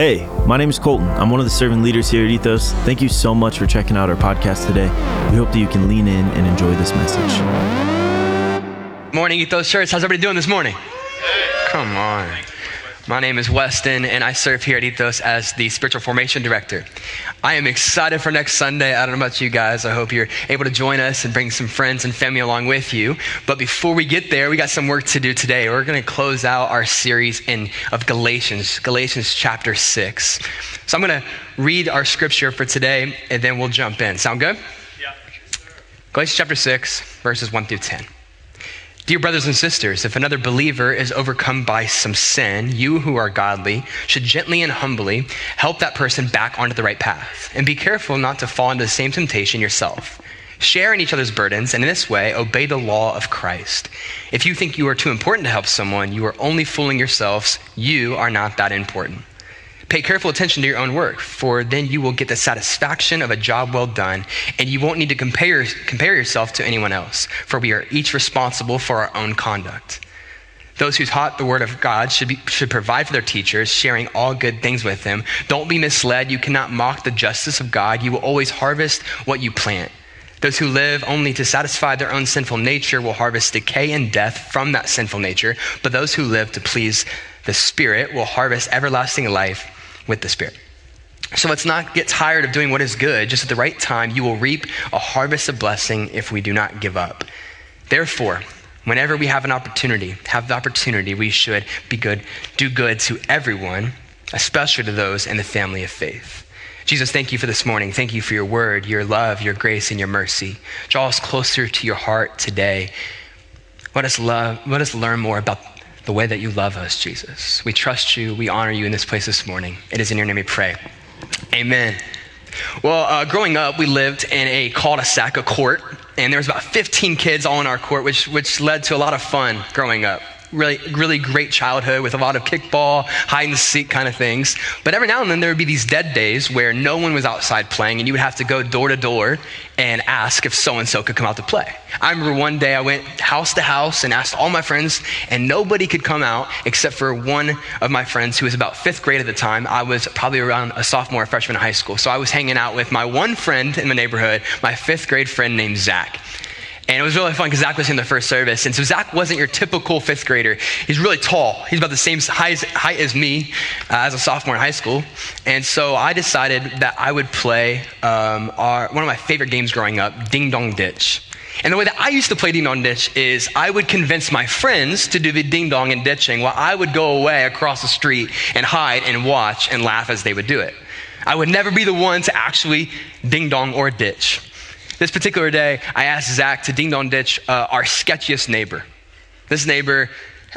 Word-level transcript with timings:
Hey, 0.00 0.26
my 0.46 0.56
name 0.56 0.70
is 0.70 0.78
Colton. 0.78 1.06
I'm 1.08 1.28
one 1.28 1.40
of 1.40 1.44
the 1.44 1.50
serving 1.50 1.82
leaders 1.82 2.10
here 2.10 2.24
at 2.24 2.30
Ethos. 2.30 2.72
Thank 2.86 3.02
you 3.02 3.08
so 3.10 3.34
much 3.34 3.58
for 3.58 3.66
checking 3.66 3.98
out 3.98 4.08
our 4.08 4.16
podcast 4.16 4.66
today. 4.66 4.88
We 5.30 5.36
hope 5.36 5.52
that 5.52 5.58
you 5.58 5.68
can 5.68 5.88
lean 5.88 6.08
in 6.08 6.24
and 6.24 6.46
enjoy 6.46 6.74
this 6.76 6.90
message. 6.92 7.42
Morning, 9.12 9.40
Ethos 9.40 9.68
Church. 9.68 9.90
How's 9.90 10.02
everybody 10.02 10.22
doing 10.22 10.36
this 10.36 10.48
morning? 10.48 10.74
Come 11.66 11.94
on. 11.98 12.26
My 13.08 13.18
name 13.18 13.38
is 13.38 13.48
Westin, 13.48 14.06
and 14.06 14.22
I 14.22 14.34
serve 14.34 14.62
here 14.62 14.76
at 14.76 14.84
Ethos 14.84 15.20
as 15.20 15.52
the 15.54 15.70
Spiritual 15.70 16.02
Formation 16.02 16.42
Director. 16.42 16.84
I 17.42 17.54
am 17.54 17.66
excited 17.66 18.20
for 18.20 18.30
next 18.30 18.54
Sunday. 18.54 18.94
I 18.94 19.06
don't 19.06 19.18
know 19.18 19.24
about 19.24 19.40
you 19.40 19.48
guys. 19.48 19.86
I 19.86 19.94
hope 19.94 20.12
you're 20.12 20.28
able 20.50 20.64
to 20.64 20.70
join 20.70 21.00
us 21.00 21.24
and 21.24 21.32
bring 21.32 21.50
some 21.50 21.66
friends 21.66 22.04
and 22.04 22.14
family 22.14 22.40
along 22.40 22.66
with 22.66 22.92
you. 22.92 23.16
But 23.46 23.58
before 23.58 23.94
we 23.94 24.04
get 24.04 24.30
there, 24.30 24.50
we 24.50 24.56
got 24.58 24.68
some 24.68 24.86
work 24.86 25.04
to 25.04 25.20
do 25.20 25.32
today. 25.32 25.70
We're 25.70 25.84
going 25.84 26.00
to 26.00 26.06
close 26.06 26.44
out 26.44 26.70
our 26.70 26.84
series 26.84 27.40
in, 27.48 27.70
of 27.90 28.04
Galatians, 28.04 28.78
Galatians 28.80 29.32
chapter 29.32 29.74
6. 29.74 30.38
So 30.86 30.96
I'm 30.98 31.04
going 31.04 31.22
to 31.22 31.26
read 31.56 31.88
our 31.88 32.04
scripture 32.04 32.52
for 32.52 32.66
today, 32.66 33.16
and 33.30 33.42
then 33.42 33.58
we'll 33.58 33.70
jump 33.70 34.02
in. 34.02 34.18
Sound 34.18 34.40
good? 34.40 34.56
Yeah. 35.00 35.14
Galatians 36.12 36.36
chapter 36.36 36.54
6, 36.54 37.00
verses 37.22 37.50
1 37.50 37.64
through 37.64 37.78
10. 37.78 38.04
Dear 39.10 39.18
brothers 39.18 39.46
and 39.46 39.56
sisters, 39.56 40.04
if 40.04 40.14
another 40.14 40.38
believer 40.38 40.92
is 40.92 41.10
overcome 41.10 41.64
by 41.64 41.86
some 41.86 42.14
sin, 42.14 42.70
you 42.70 43.00
who 43.00 43.16
are 43.16 43.28
godly 43.28 43.82
should 44.06 44.22
gently 44.22 44.62
and 44.62 44.70
humbly 44.70 45.26
help 45.56 45.80
that 45.80 45.96
person 45.96 46.28
back 46.28 46.60
onto 46.60 46.76
the 46.76 46.84
right 46.84 47.00
path. 47.00 47.50
And 47.52 47.66
be 47.66 47.74
careful 47.74 48.18
not 48.18 48.38
to 48.38 48.46
fall 48.46 48.70
into 48.70 48.84
the 48.84 48.88
same 48.88 49.10
temptation 49.10 49.60
yourself. 49.60 50.22
Share 50.60 50.94
in 50.94 51.00
each 51.00 51.12
other's 51.12 51.32
burdens, 51.32 51.74
and 51.74 51.82
in 51.82 51.88
this 51.88 52.08
way, 52.08 52.32
obey 52.32 52.66
the 52.66 52.78
law 52.78 53.16
of 53.16 53.30
Christ. 53.30 53.88
If 54.30 54.46
you 54.46 54.54
think 54.54 54.78
you 54.78 54.86
are 54.86 54.94
too 54.94 55.10
important 55.10 55.44
to 55.46 55.50
help 55.50 55.66
someone, 55.66 56.12
you 56.12 56.24
are 56.26 56.36
only 56.38 56.62
fooling 56.62 57.00
yourselves. 57.00 57.58
You 57.74 58.14
are 58.14 58.30
not 58.30 58.58
that 58.58 58.70
important. 58.70 59.22
Pay 59.90 60.02
careful 60.02 60.30
attention 60.30 60.62
to 60.62 60.68
your 60.68 60.78
own 60.78 60.94
work, 60.94 61.18
for 61.18 61.64
then 61.64 61.88
you 61.88 62.00
will 62.00 62.12
get 62.12 62.28
the 62.28 62.36
satisfaction 62.36 63.22
of 63.22 63.32
a 63.32 63.36
job 63.36 63.74
well 63.74 63.88
done, 63.88 64.24
and 64.56 64.68
you 64.68 64.78
won't 64.78 65.00
need 65.00 65.08
to 65.08 65.16
compare, 65.16 65.64
compare 65.86 66.14
yourself 66.14 66.52
to 66.52 66.64
anyone 66.64 66.92
else, 66.92 67.26
for 67.44 67.58
we 67.58 67.72
are 67.72 67.84
each 67.90 68.14
responsible 68.14 68.78
for 68.78 68.98
our 68.98 69.16
own 69.16 69.34
conduct. 69.34 69.98
Those 70.78 70.96
who 70.96 71.04
taught 71.04 71.38
the 71.38 71.44
word 71.44 71.60
of 71.60 71.80
God 71.80 72.12
should, 72.12 72.28
be, 72.28 72.36
should 72.46 72.70
provide 72.70 73.08
for 73.08 73.12
their 73.12 73.20
teachers, 73.20 73.68
sharing 73.68 74.06
all 74.14 74.32
good 74.32 74.62
things 74.62 74.84
with 74.84 75.02
them. 75.02 75.24
Don't 75.48 75.68
be 75.68 75.76
misled. 75.76 76.30
You 76.30 76.38
cannot 76.38 76.70
mock 76.70 77.02
the 77.02 77.10
justice 77.10 77.58
of 77.58 77.72
God. 77.72 78.04
You 78.04 78.12
will 78.12 78.20
always 78.20 78.48
harvest 78.48 79.02
what 79.26 79.42
you 79.42 79.50
plant. 79.50 79.90
Those 80.40 80.56
who 80.56 80.68
live 80.68 81.02
only 81.08 81.32
to 81.34 81.44
satisfy 81.44 81.96
their 81.96 82.12
own 82.12 82.26
sinful 82.26 82.58
nature 82.58 83.00
will 83.00 83.12
harvest 83.12 83.54
decay 83.54 83.90
and 83.90 84.12
death 84.12 84.52
from 84.52 84.70
that 84.70 84.88
sinful 84.88 85.18
nature, 85.18 85.56
but 85.82 85.90
those 85.90 86.14
who 86.14 86.22
live 86.26 86.52
to 86.52 86.60
please 86.60 87.04
the 87.44 87.52
Spirit 87.52 88.14
will 88.14 88.24
harvest 88.24 88.68
everlasting 88.70 89.28
life 89.28 89.68
with 90.06 90.20
the 90.20 90.28
Spirit. 90.28 90.58
So 91.36 91.48
let's 91.48 91.64
not 91.64 91.94
get 91.94 92.08
tired 92.08 92.44
of 92.44 92.52
doing 92.52 92.70
what 92.70 92.80
is 92.80 92.96
good. 92.96 93.28
Just 93.28 93.44
at 93.44 93.48
the 93.48 93.54
right 93.54 93.78
time, 93.78 94.10
you 94.10 94.24
will 94.24 94.36
reap 94.36 94.66
a 94.92 94.98
harvest 94.98 95.48
of 95.48 95.58
blessing 95.58 96.10
if 96.12 96.32
we 96.32 96.40
do 96.40 96.52
not 96.52 96.80
give 96.80 96.96
up. 96.96 97.24
Therefore, 97.88 98.40
whenever 98.84 99.16
we 99.16 99.26
have 99.26 99.44
an 99.44 99.52
opportunity, 99.52 100.16
have 100.26 100.48
the 100.48 100.54
opportunity, 100.54 101.14
we 101.14 101.30
should 101.30 101.64
be 101.88 101.96
good, 101.96 102.22
do 102.56 102.68
good 102.68 102.98
to 103.00 103.20
everyone, 103.28 103.92
especially 104.32 104.84
to 104.84 104.92
those 104.92 105.26
in 105.26 105.36
the 105.36 105.44
family 105.44 105.84
of 105.84 105.90
faith. 105.90 106.46
Jesus, 106.84 107.12
thank 107.12 107.30
you 107.30 107.38
for 107.38 107.46
this 107.46 107.64
morning. 107.64 107.92
Thank 107.92 108.12
you 108.12 108.22
for 108.22 108.34
your 108.34 108.44
word, 108.44 108.86
your 108.86 109.04
love, 109.04 109.42
your 109.42 109.54
grace, 109.54 109.92
and 109.92 110.00
your 110.00 110.08
mercy. 110.08 110.56
Draw 110.88 111.06
us 111.06 111.20
closer 111.20 111.68
to 111.68 111.86
your 111.86 111.94
heart 111.94 112.38
today. 112.38 112.90
Let 113.94 114.04
us 114.04 114.18
love, 114.18 114.58
let 114.66 114.80
us 114.80 114.94
learn 114.94 115.20
more 115.20 115.38
about 115.38 115.60
the 116.10 116.14
way 116.14 116.26
that 116.26 116.40
you 116.40 116.50
love 116.50 116.76
us, 116.76 117.00
Jesus. 117.00 117.64
We 117.64 117.72
trust 117.72 118.16
you. 118.16 118.34
We 118.34 118.48
honor 118.48 118.72
you 118.72 118.84
in 118.84 118.90
this 118.90 119.04
place 119.04 119.26
this 119.26 119.46
morning. 119.46 119.76
It 119.92 120.00
is 120.00 120.10
in 120.10 120.16
your 120.16 120.26
name 120.26 120.34
we 120.34 120.42
pray. 120.42 120.74
Amen. 121.54 121.94
Well, 122.82 123.04
uh, 123.04 123.24
growing 123.26 123.56
up, 123.56 123.78
we 123.78 123.86
lived 123.86 124.24
in 124.24 124.48
a 124.48 124.70
cul-de-sac, 124.70 125.36
a 125.36 125.44
court, 125.44 125.80
and 126.18 126.32
there 126.32 126.40
was 126.40 126.48
about 126.48 126.64
15 126.64 127.14
kids 127.14 127.46
all 127.46 127.60
in 127.60 127.68
our 127.68 127.78
court, 127.78 128.02
which, 128.02 128.26
which 128.26 128.60
led 128.60 128.82
to 128.84 128.96
a 128.96 128.98
lot 128.98 129.14
of 129.14 129.22
fun 129.22 129.62
growing 129.72 130.04
up 130.04 130.20
really, 130.52 130.78
really 130.92 131.18
great 131.18 131.52
childhood 131.52 132.02
with 132.02 132.14
a 132.14 132.18
lot 132.18 132.36
of 132.36 132.42
kickball, 132.44 133.04
hide 133.04 133.48
and 133.48 133.58
seek 133.58 133.88
kind 133.90 134.08
of 134.08 134.16
things. 134.16 134.56
But 134.84 134.94
every 134.94 135.08
now 135.08 135.22
and 135.22 135.30
then 135.30 135.40
there 135.40 135.50
would 135.50 135.58
be 135.58 135.64
these 135.64 135.84
dead 135.84 136.14
days 136.14 136.50
where 136.50 136.72
no 136.72 136.98
one 136.98 137.14
was 137.14 137.24
outside 137.24 137.70
playing 137.70 138.00
and 138.00 138.06
you 138.06 138.14
would 138.14 138.20
have 138.20 138.36
to 138.36 138.44
go 138.44 138.62
door 138.62 138.88
to 138.88 138.96
door 138.96 139.38
and 139.78 140.02
ask 140.06 140.44
if 140.44 140.54
so 140.54 140.78
and 140.78 140.88
so 140.88 141.02
could 141.02 141.16
come 141.16 141.26
out 141.26 141.36
to 141.36 141.42
play. 141.42 141.74
I 142.00 142.10
remember 142.10 142.38
one 142.38 142.58
day 142.58 142.74
I 142.74 142.82
went 142.82 143.04
house 143.20 143.54
to 143.54 143.62
house 143.62 144.04
and 144.04 144.12
asked 144.12 144.36
all 144.36 144.50
my 144.50 144.60
friends, 144.62 145.02
and 145.30 145.48
nobody 145.48 145.86
could 145.86 146.04
come 146.04 146.22
out 146.22 146.48
except 146.66 146.96
for 146.96 147.14
one 147.14 147.56
of 147.80 147.90
my 147.90 148.04
friends 148.04 148.38
who 148.38 148.44
was 148.44 148.54
about 148.54 148.76
fifth 148.76 149.02
grade 149.02 149.20
at 149.20 149.26
the 149.26 149.32
time. 149.32 149.66
I 149.66 149.82
was 149.82 150.06
probably 150.08 150.40
around 150.40 150.72
a 150.76 150.84
sophomore 150.84 151.22
or 151.22 151.26
freshman 151.26 151.56
in 151.56 151.62
high 151.62 151.72
school. 151.72 151.96
So 151.96 152.10
I 152.10 152.18
was 152.18 152.30
hanging 152.30 152.56
out 152.56 152.74
with 152.74 152.92
my 152.92 153.04
one 153.04 153.34
friend 153.34 153.76
in 153.78 153.88
the 153.88 153.94
neighborhood, 153.94 154.42
my 154.62 154.74
fifth 154.74 155.08
grade 155.08 155.30
friend 155.30 155.56
named 155.56 155.78
Zach. 155.78 156.20
And 156.90 156.98
it 156.98 157.02
was 157.02 157.14
really 157.14 157.32
fun 157.34 157.46
because 157.46 157.60
Zach 157.60 157.78
was 157.78 157.88
in 157.88 157.94
the 157.94 158.04
first 158.04 158.28
service. 158.28 158.66
And 158.66 158.74
so 158.74 158.82
Zach 158.82 159.14
wasn't 159.14 159.38
your 159.38 159.46
typical 159.46 160.00
fifth 160.00 160.26
grader. 160.26 160.56
He's 160.88 160.98
really 160.98 161.18
tall. 161.18 161.62
He's 161.70 161.78
about 161.78 161.90
the 161.90 161.96
same 161.96 162.18
height, 162.18 162.64
height 162.64 162.98
as 162.98 163.14
me 163.14 163.52
uh, 163.88 163.98
as 163.98 164.12
a 164.12 164.18
sophomore 164.18 164.56
in 164.56 164.60
high 164.60 164.72
school. 164.72 165.04
And 165.46 165.64
so 165.64 165.94
I 165.94 166.14
decided 166.14 166.64
that 166.80 166.96
I 166.98 167.12
would 167.12 167.26
play 167.26 167.82
um, 168.02 168.50
our, 168.58 168.88
one 168.88 169.04
of 169.04 169.06
my 169.06 169.14
favorite 169.14 169.52
games 169.52 169.70
growing 169.70 170.00
up, 170.00 170.30
Ding 170.30 170.50
Dong 170.50 170.72
Ditch. 170.72 171.22
And 171.62 171.72
the 171.72 171.76
way 171.76 171.84
that 171.84 171.94
I 171.96 172.08
used 172.08 172.28
to 172.30 172.36
play 172.36 172.50
ding 172.50 172.64
dong 172.64 172.82
ditch 172.82 173.14
is 173.16 173.48
I 173.54 173.70
would 173.70 173.86
convince 173.86 174.32
my 174.32 174.46
friends 174.46 175.08
to 175.08 175.20
do 175.20 175.30
the 175.30 175.42
ding 175.42 175.68
dong 175.68 175.92
and 175.92 176.02
ditching 176.02 176.40
while 176.40 176.54
I 176.56 176.74
would 176.74 176.94
go 176.94 177.18
away 177.18 177.44
across 177.44 177.82
the 177.82 177.88
street 177.88 178.30
and 178.54 178.64
hide 178.64 179.02
and 179.04 179.26
watch 179.26 179.70
and 179.70 179.82
laugh 179.82 180.10
as 180.10 180.22
they 180.22 180.32
would 180.32 180.46
do 180.46 180.60
it. 180.60 180.74
I 181.26 181.34
would 181.34 181.50
never 181.50 181.70
be 181.70 181.84
the 181.84 181.92
one 181.94 182.22
to 182.22 182.36
actually 182.36 182.90
ding 183.28 183.48
dong 183.48 183.74
or 183.74 183.90
ditch. 183.90 184.49
This 185.00 185.10
particular 185.10 185.50
day, 185.50 185.80
I 185.94 186.04
asked 186.04 186.30
Zach 186.30 186.64
to 186.64 186.74
ding 186.74 186.90
dong 186.90 187.08
ditch 187.08 187.40
uh, 187.48 187.68
our 187.70 187.84
sketchiest 187.84 188.50
neighbor. 188.50 188.84
This 189.48 189.64
neighbor, 189.64 190.10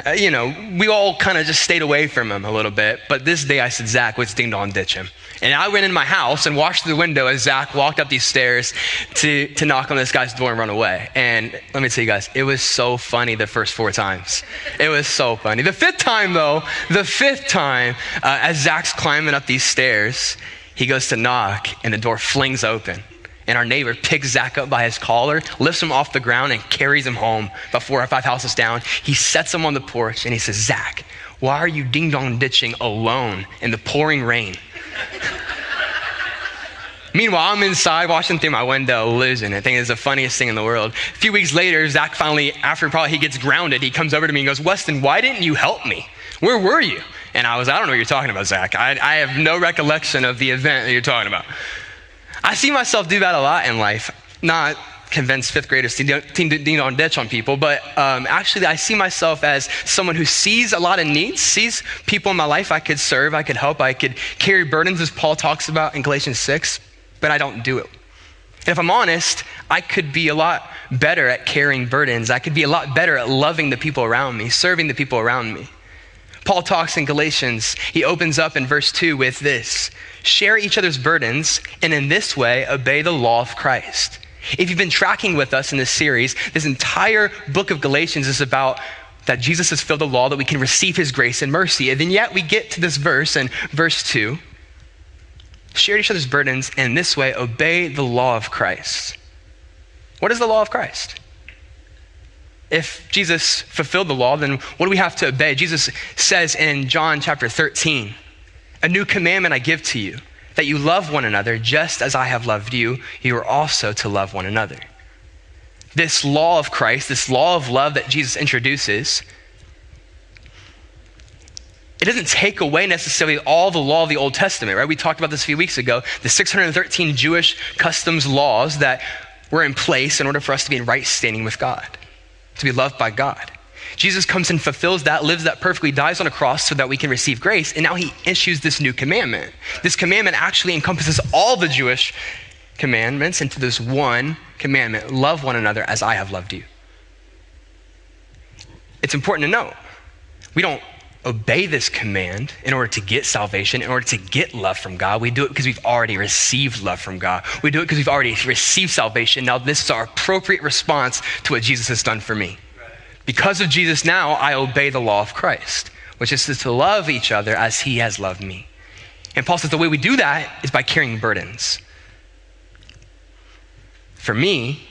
uh, 0.05 0.11
you 0.11 0.31
know, 0.31 0.53
we 0.77 0.89
all 0.89 1.15
kind 1.15 1.37
of 1.37 1.45
just 1.45 1.61
stayed 1.61 1.81
away 1.81 2.07
from 2.07 2.29
him 2.29 2.43
a 2.43 2.51
little 2.51 2.69
bit. 2.69 2.99
But 3.07 3.23
this 3.23 3.45
day 3.45 3.61
I 3.61 3.69
said, 3.69 3.87
Zach, 3.87 4.17
let's 4.17 4.33
ding 4.33 4.49
dong 4.49 4.71
ditch 4.71 4.95
him. 4.95 5.07
And 5.41 5.53
I 5.53 5.69
went 5.69 5.85
in 5.85 5.93
my 5.93 6.03
house 6.03 6.45
and 6.45 6.57
watched 6.57 6.83
through 6.83 6.91
the 6.91 6.99
window 6.99 7.27
as 7.27 7.43
Zach 7.43 7.73
walked 7.73 8.01
up 8.01 8.09
these 8.09 8.25
stairs 8.25 8.73
to, 9.13 9.47
to 9.53 9.65
knock 9.65 9.91
on 9.91 9.95
this 9.95 10.11
guy's 10.11 10.33
door 10.33 10.49
and 10.49 10.59
run 10.59 10.69
away. 10.69 11.09
And 11.15 11.53
let 11.73 11.81
me 11.81 11.87
tell 11.87 12.03
you 12.03 12.09
guys, 12.09 12.29
it 12.35 12.43
was 12.43 12.61
so 12.61 12.97
funny 12.97 13.35
the 13.35 13.47
first 13.47 13.73
four 13.73 13.93
times. 13.93 14.43
It 14.77 14.89
was 14.89 15.07
so 15.07 15.37
funny. 15.37 15.63
The 15.63 15.71
fifth 15.71 15.99
time, 15.99 16.33
though, 16.33 16.63
the 16.89 17.05
fifth 17.05 17.47
time, 17.47 17.95
uh, 18.21 18.39
as 18.41 18.57
Zach's 18.57 18.91
climbing 18.91 19.35
up 19.35 19.45
these 19.45 19.63
stairs, 19.63 20.35
he 20.75 20.85
goes 20.85 21.07
to 21.07 21.15
knock 21.15 21.69
and 21.85 21.93
the 21.93 21.97
door 21.97 22.17
flings 22.17 22.65
open. 22.65 23.01
And 23.47 23.57
our 23.57 23.65
neighbor 23.65 23.93
picks 23.93 24.29
Zach 24.29 24.57
up 24.57 24.69
by 24.69 24.85
his 24.85 24.97
collar, 24.97 25.41
lifts 25.59 25.81
him 25.81 25.91
off 25.91 26.13
the 26.13 26.19
ground, 26.19 26.53
and 26.53 26.61
carries 26.69 27.05
him 27.05 27.15
home 27.15 27.49
about 27.69 27.83
four 27.83 28.01
or 28.01 28.07
five 28.07 28.23
houses 28.23 28.55
down. 28.55 28.81
He 29.03 29.13
sets 29.13 29.53
him 29.53 29.65
on 29.65 29.73
the 29.73 29.81
porch 29.81 30.25
and 30.25 30.33
he 30.33 30.39
says, 30.39 30.55
Zach, 30.55 31.05
why 31.39 31.57
are 31.57 31.67
you 31.67 31.83
ding 31.83 32.09
dong 32.09 32.39
ditching 32.39 32.73
alone 32.79 33.45
in 33.61 33.71
the 33.71 33.77
pouring 33.77 34.23
rain? 34.23 34.55
Meanwhile, 37.15 37.53
I'm 37.53 37.61
inside 37.61 38.09
watching 38.09 38.39
through 38.39 38.49
my 38.49 38.63
window, 38.63 39.11
losing. 39.11 39.53
I 39.53 39.61
think 39.61 39.77
it's 39.77 39.89
the 39.89 39.95
funniest 39.95 40.37
thing 40.37 40.47
in 40.47 40.55
the 40.55 40.63
world. 40.63 40.93
A 40.93 41.17
few 41.17 41.31
weeks 41.31 41.53
later, 41.53 41.87
Zach 41.87 42.15
finally, 42.15 42.53
after 42.53 42.89
probably 42.89 43.11
he 43.11 43.19
gets 43.19 43.37
grounded, 43.37 43.83
he 43.83 43.91
comes 43.91 44.15
over 44.15 44.25
to 44.25 44.33
me 44.33 44.39
and 44.39 44.47
goes, 44.47 44.59
Westin, 44.59 45.01
why 45.01 45.21
didn't 45.21 45.43
you 45.43 45.53
help 45.53 45.85
me? 45.85 46.07
Where 46.39 46.57
were 46.57 46.81
you? 46.81 47.01
And 47.35 47.45
I 47.45 47.57
was, 47.57 47.69
I 47.69 47.77
don't 47.77 47.85
know 47.85 47.91
what 47.91 47.97
you're 47.97 48.05
talking 48.05 48.31
about, 48.31 48.47
Zach. 48.47 48.75
I, 48.75 48.97
I 49.01 49.15
have 49.15 49.37
no 49.37 49.59
recollection 49.59 50.25
of 50.25 50.39
the 50.39 50.51
event 50.51 50.87
that 50.87 50.91
you're 50.91 51.01
talking 51.01 51.27
about. 51.27 51.45
I 52.43 52.55
see 52.55 52.71
myself 52.71 53.07
do 53.07 53.19
that 53.19 53.35
a 53.35 53.39
lot 53.39 53.65
in 53.65 53.77
life. 53.79 54.11
Not 54.41 54.77
convince 55.09 55.49
fifth 55.49 55.69
graders 55.69 55.95
to 55.95 56.03
ding 56.03 56.77
dong 56.77 56.95
ditch 56.95 57.17
on 57.17 57.29
people, 57.29 57.55
but 57.55 57.81
um, 57.97 58.25
actually, 58.27 58.65
I 58.65 58.75
see 58.75 58.95
myself 58.95 59.43
as 59.43 59.69
someone 59.85 60.15
who 60.15 60.25
sees 60.25 60.73
a 60.73 60.79
lot 60.79 60.99
of 60.99 61.07
needs, 61.07 61.39
sees 61.39 61.83
people 62.07 62.31
in 62.31 62.37
my 62.37 62.45
life 62.45 62.71
I 62.71 62.79
could 62.79 62.99
serve, 62.99 63.33
I 63.33 63.43
could 63.43 63.55
help, 63.55 63.79
I 63.79 63.93
could 63.93 64.15
carry 64.39 64.63
burdens, 64.63 64.99
as 64.99 65.11
Paul 65.11 65.35
talks 65.35 65.69
about 65.69 65.95
in 65.95 66.01
Galatians 66.01 66.40
6, 66.40 66.79
but 67.22 67.31
I 67.31 67.37
don't 67.37 67.63
do 67.63 67.78
it. 67.78 67.85
And 68.66 68.69
if 68.69 68.79
I'm 68.79 68.89
honest, 68.89 69.43
I 69.69 69.81
could 69.81 70.11
be 70.11 70.29
a 70.29 70.35
lot 70.35 70.69
better 70.91 71.28
at 71.28 71.46
carrying 71.46 71.85
burdens. 71.85 72.29
I 72.29 72.39
could 72.39 72.53
be 72.53 72.63
a 72.63 72.67
lot 72.67 72.96
better 72.96 73.17
at 73.17 73.29
loving 73.29 73.69
the 73.69 73.78
people 73.78 74.03
around 74.03 74.37
me, 74.37 74.49
serving 74.49 74.87
the 74.87 74.93
people 74.93 75.19
around 75.19 75.53
me. 75.53 75.69
Paul 76.45 76.61
talks 76.61 76.97
in 76.97 77.05
Galatians, 77.05 77.75
he 77.93 78.03
opens 78.03 78.37
up 78.37 78.57
in 78.57 78.67
verse 78.67 78.91
2 78.91 79.16
with 79.16 79.40
this 79.40 79.91
share 80.23 80.57
each 80.57 80.78
other's 80.78 80.97
burdens, 80.97 81.61
and 81.81 81.93
in 81.93 82.07
this 82.07 82.35
way, 82.35 82.67
obey 82.67 83.01
the 83.01 83.11
law 83.11 83.41
of 83.41 83.55
Christ. 83.55 84.19
If 84.57 84.69
you've 84.69 84.79
been 84.79 84.90
tracking 84.90 85.35
with 85.35 85.53
us 85.53 85.72
in 85.72 85.78
this 85.78 85.91
series, 85.91 86.35
this 86.53 86.66
entire 86.66 87.31
book 87.49 87.72
of 87.72 87.81
Galatians 87.81 88.28
is 88.28 88.41
about 88.41 88.79
that 89.25 89.40
Jesus 89.40 89.69
has 89.69 89.81
filled 89.81 90.01
the 90.01 90.07
law 90.07 90.29
that 90.29 90.37
we 90.37 90.45
can 90.45 90.59
receive 90.59 90.97
his 90.97 91.11
grace 91.11 91.41
and 91.41 91.51
mercy. 91.51 91.90
And 91.90 91.99
then 91.99 92.09
yet 92.09 92.34
we 92.34 92.41
get 92.41 92.72
to 92.72 92.81
this 92.81 92.97
verse 92.97 93.35
in 93.35 93.49
verse 93.72 94.03
2 94.03 94.37
share 95.75 95.97
each 95.97 96.11
other's 96.11 96.28
burdens, 96.28 96.69
and 96.78 96.87
in 96.87 96.93
this 96.93 97.17
way, 97.17 97.34
obey 97.34 97.87
the 97.87 98.03
law 98.03 98.37
of 98.37 98.51
Christ. 98.51 99.17
What 100.19 100.31
is 100.31 100.39
the 100.39 100.47
law 100.47 100.61
of 100.61 100.69
Christ? 100.69 101.19
If 102.73 103.08
Jesus 103.11 103.61
fulfilled 103.61 104.08
the 104.08 104.16
law, 104.16 104.35
then 104.35 104.58
what 104.78 104.87
do 104.87 104.90
we 104.90 104.97
have 104.97 105.16
to 105.17 105.28
obey? 105.28 105.53
Jesus 105.53 105.91
says 106.16 106.55
in 106.55 106.90
John 106.90 107.22
chapter 107.22 107.47
13, 107.47 108.16
A 108.81 108.90
new 108.90 109.05
commandment 109.05 109.53
I 109.53 109.59
give 109.59 109.84
to 109.84 109.99
you 109.99 110.17
that 110.55 110.66
you 110.66 110.79
love 110.79 111.14
one 111.14 111.23
another 111.23 111.59
just 111.59 112.02
as 112.02 112.16
I 112.16 112.25
have 112.25 112.47
loved 112.47 112.73
you, 112.73 112.97
you 113.22 113.37
are 113.37 113.46
also 113.46 113.93
to 113.93 114.09
love 114.09 114.34
one 114.34 114.47
another. 114.47 114.79
This 115.93 116.25
law 116.25 116.58
of 116.58 116.72
Christ, 116.72 117.09
this 117.09 117.29
law 117.29 117.55
of 117.55 117.70
love 117.70 117.93
that 117.93 118.09
Jesus 118.09 118.35
introduces, 118.35 119.22
it 122.02 122.05
doesn't 122.05 122.28
take 122.28 122.59
away 122.59 122.87
necessarily 122.87 123.37
all 123.37 123.70
the 123.70 123.78
law 123.78 124.02
of 124.02 124.09
the 124.09 124.17
Old 124.17 124.34
Testament, 124.34 124.78
right? 124.78 124.87
We 124.87 124.96
talked 124.96 125.20
about 125.20 125.29
this 125.29 125.43
a 125.43 125.46
few 125.46 125.58
weeks 125.58 125.78
ago. 125.78 126.02
The 126.23 126.29
613 126.29 127.16
Jewish 127.16 127.78
customs 127.78 128.25
laws 128.25 128.79
that 128.79 129.03
were 129.52 129.64
in 129.64 129.75
place 129.75 130.20
in 130.20 130.25
order 130.25 130.40
for 130.40 130.53
us 130.53 130.64
to 130.64 130.72
be 130.72 130.78
in 130.78 130.85
right 130.85 131.05
standing 131.05 131.43
with 131.43 131.59
God, 131.59 131.87
to 132.58 132.66
be 132.66 132.72
loved 132.72 132.97
by 132.97 133.09
God. 133.11 133.52
Jesus 133.96 134.26
comes 134.26 134.50
and 134.50 134.61
fulfills 134.61 135.03
that, 135.03 135.23
lives 135.23 135.44
that 135.44 135.61
perfectly, 135.61 135.91
dies 135.91 136.20
on 136.20 136.28
a 136.28 136.32
cross 136.32 136.64
so 136.64 136.76
that 136.76 136.90
we 136.90 136.97
can 136.97 137.09
receive 137.09 137.40
grace, 137.40 137.73
and 137.73 137.84
now 137.84 137.96
he 137.96 138.14
issues 138.26 138.61
this 138.61 138.79
new 138.79 138.94
commandment. 138.94 139.53
This 139.84 139.96
commandment 139.96 140.41
actually 140.41 140.73
encompasses 140.73 141.20
all 141.34 141.58
the 141.58 141.67
Jewish 141.67 142.14
commandments 142.78 143.41
into 143.41 143.59
this 143.59 143.79
one 143.79 144.38
commandment 144.58 145.11
love 145.11 145.44
one 145.44 145.55
another 145.55 145.84
as 145.84 146.02
I 146.02 146.16
have 146.16 146.32
loved 146.32 146.53
you. 146.53 146.64
It's 149.02 149.14
important 149.14 149.44
to 149.44 149.52
know 149.52 149.73
we 150.56 150.61
don't 150.61 150.82
obey 151.25 151.66
this 151.66 151.90
command 151.90 152.53
in 152.64 152.73
order 152.73 152.87
to 152.87 153.02
get 153.02 153.25
salvation, 153.25 153.81
in 153.81 153.90
order 153.90 154.05
to 154.08 154.17
get 154.17 154.53
love 154.53 154.78
from 154.78 154.97
God. 154.97 155.22
We 155.22 155.31
do 155.31 155.46
it 155.46 155.49
because 155.49 155.66
we've 155.66 155.84
already 155.85 156.17
received 156.17 156.84
love 156.84 156.99
from 156.99 157.20
God. 157.20 157.43
We 157.61 157.72
do 157.72 157.79
it 157.79 157.84
because 157.84 157.97
we've 157.97 158.09
already 158.09 158.35
received 158.46 158.91
salvation. 158.91 159.46
Now, 159.46 159.58
this 159.58 159.84
is 159.84 159.91
our 159.91 160.03
appropriate 160.03 160.61
response 160.61 161.22
to 161.43 161.53
what 161.53 161.64
Jesus 161.64 161.87
has 161.87 162.03
done 162.03 162.20
for 162.20 162.35
me. 162.35 162.58
Because 163.25 163.61
of 163.61 163.70
Jesus 163.70 164.03
now, 164.03 164.31
I 164.31 164.53
obey 164.53 164.90
the 164.90 164.99
law 164.99 165.22
of 165.22 165.34
Christ, 165.34 165.90
which 166.17 166.34
is 166.34 166.46
to 166.46 166.72
love 166.72 167.09
each 167.09 167.31
other 167.31 167.55
as 167.55 167.79
he 167.79 167.97
has 167.97 168.20
loved 168.20 168.43
me. 168.43 168.67
And 169.35 169.46
Paul 169.46 169.58
says 169.58 169.72
the 169.72 169.78
way 169.78 169.87
we 169.87 169.97
do 169.97 170.17
that 170.17 170.64
is 170.64 170.72
by 170.72 170.84
carrying 170.84 171.20
burdens. 171.20 171.79
For 174.16 174.34
me, 174.34 174.87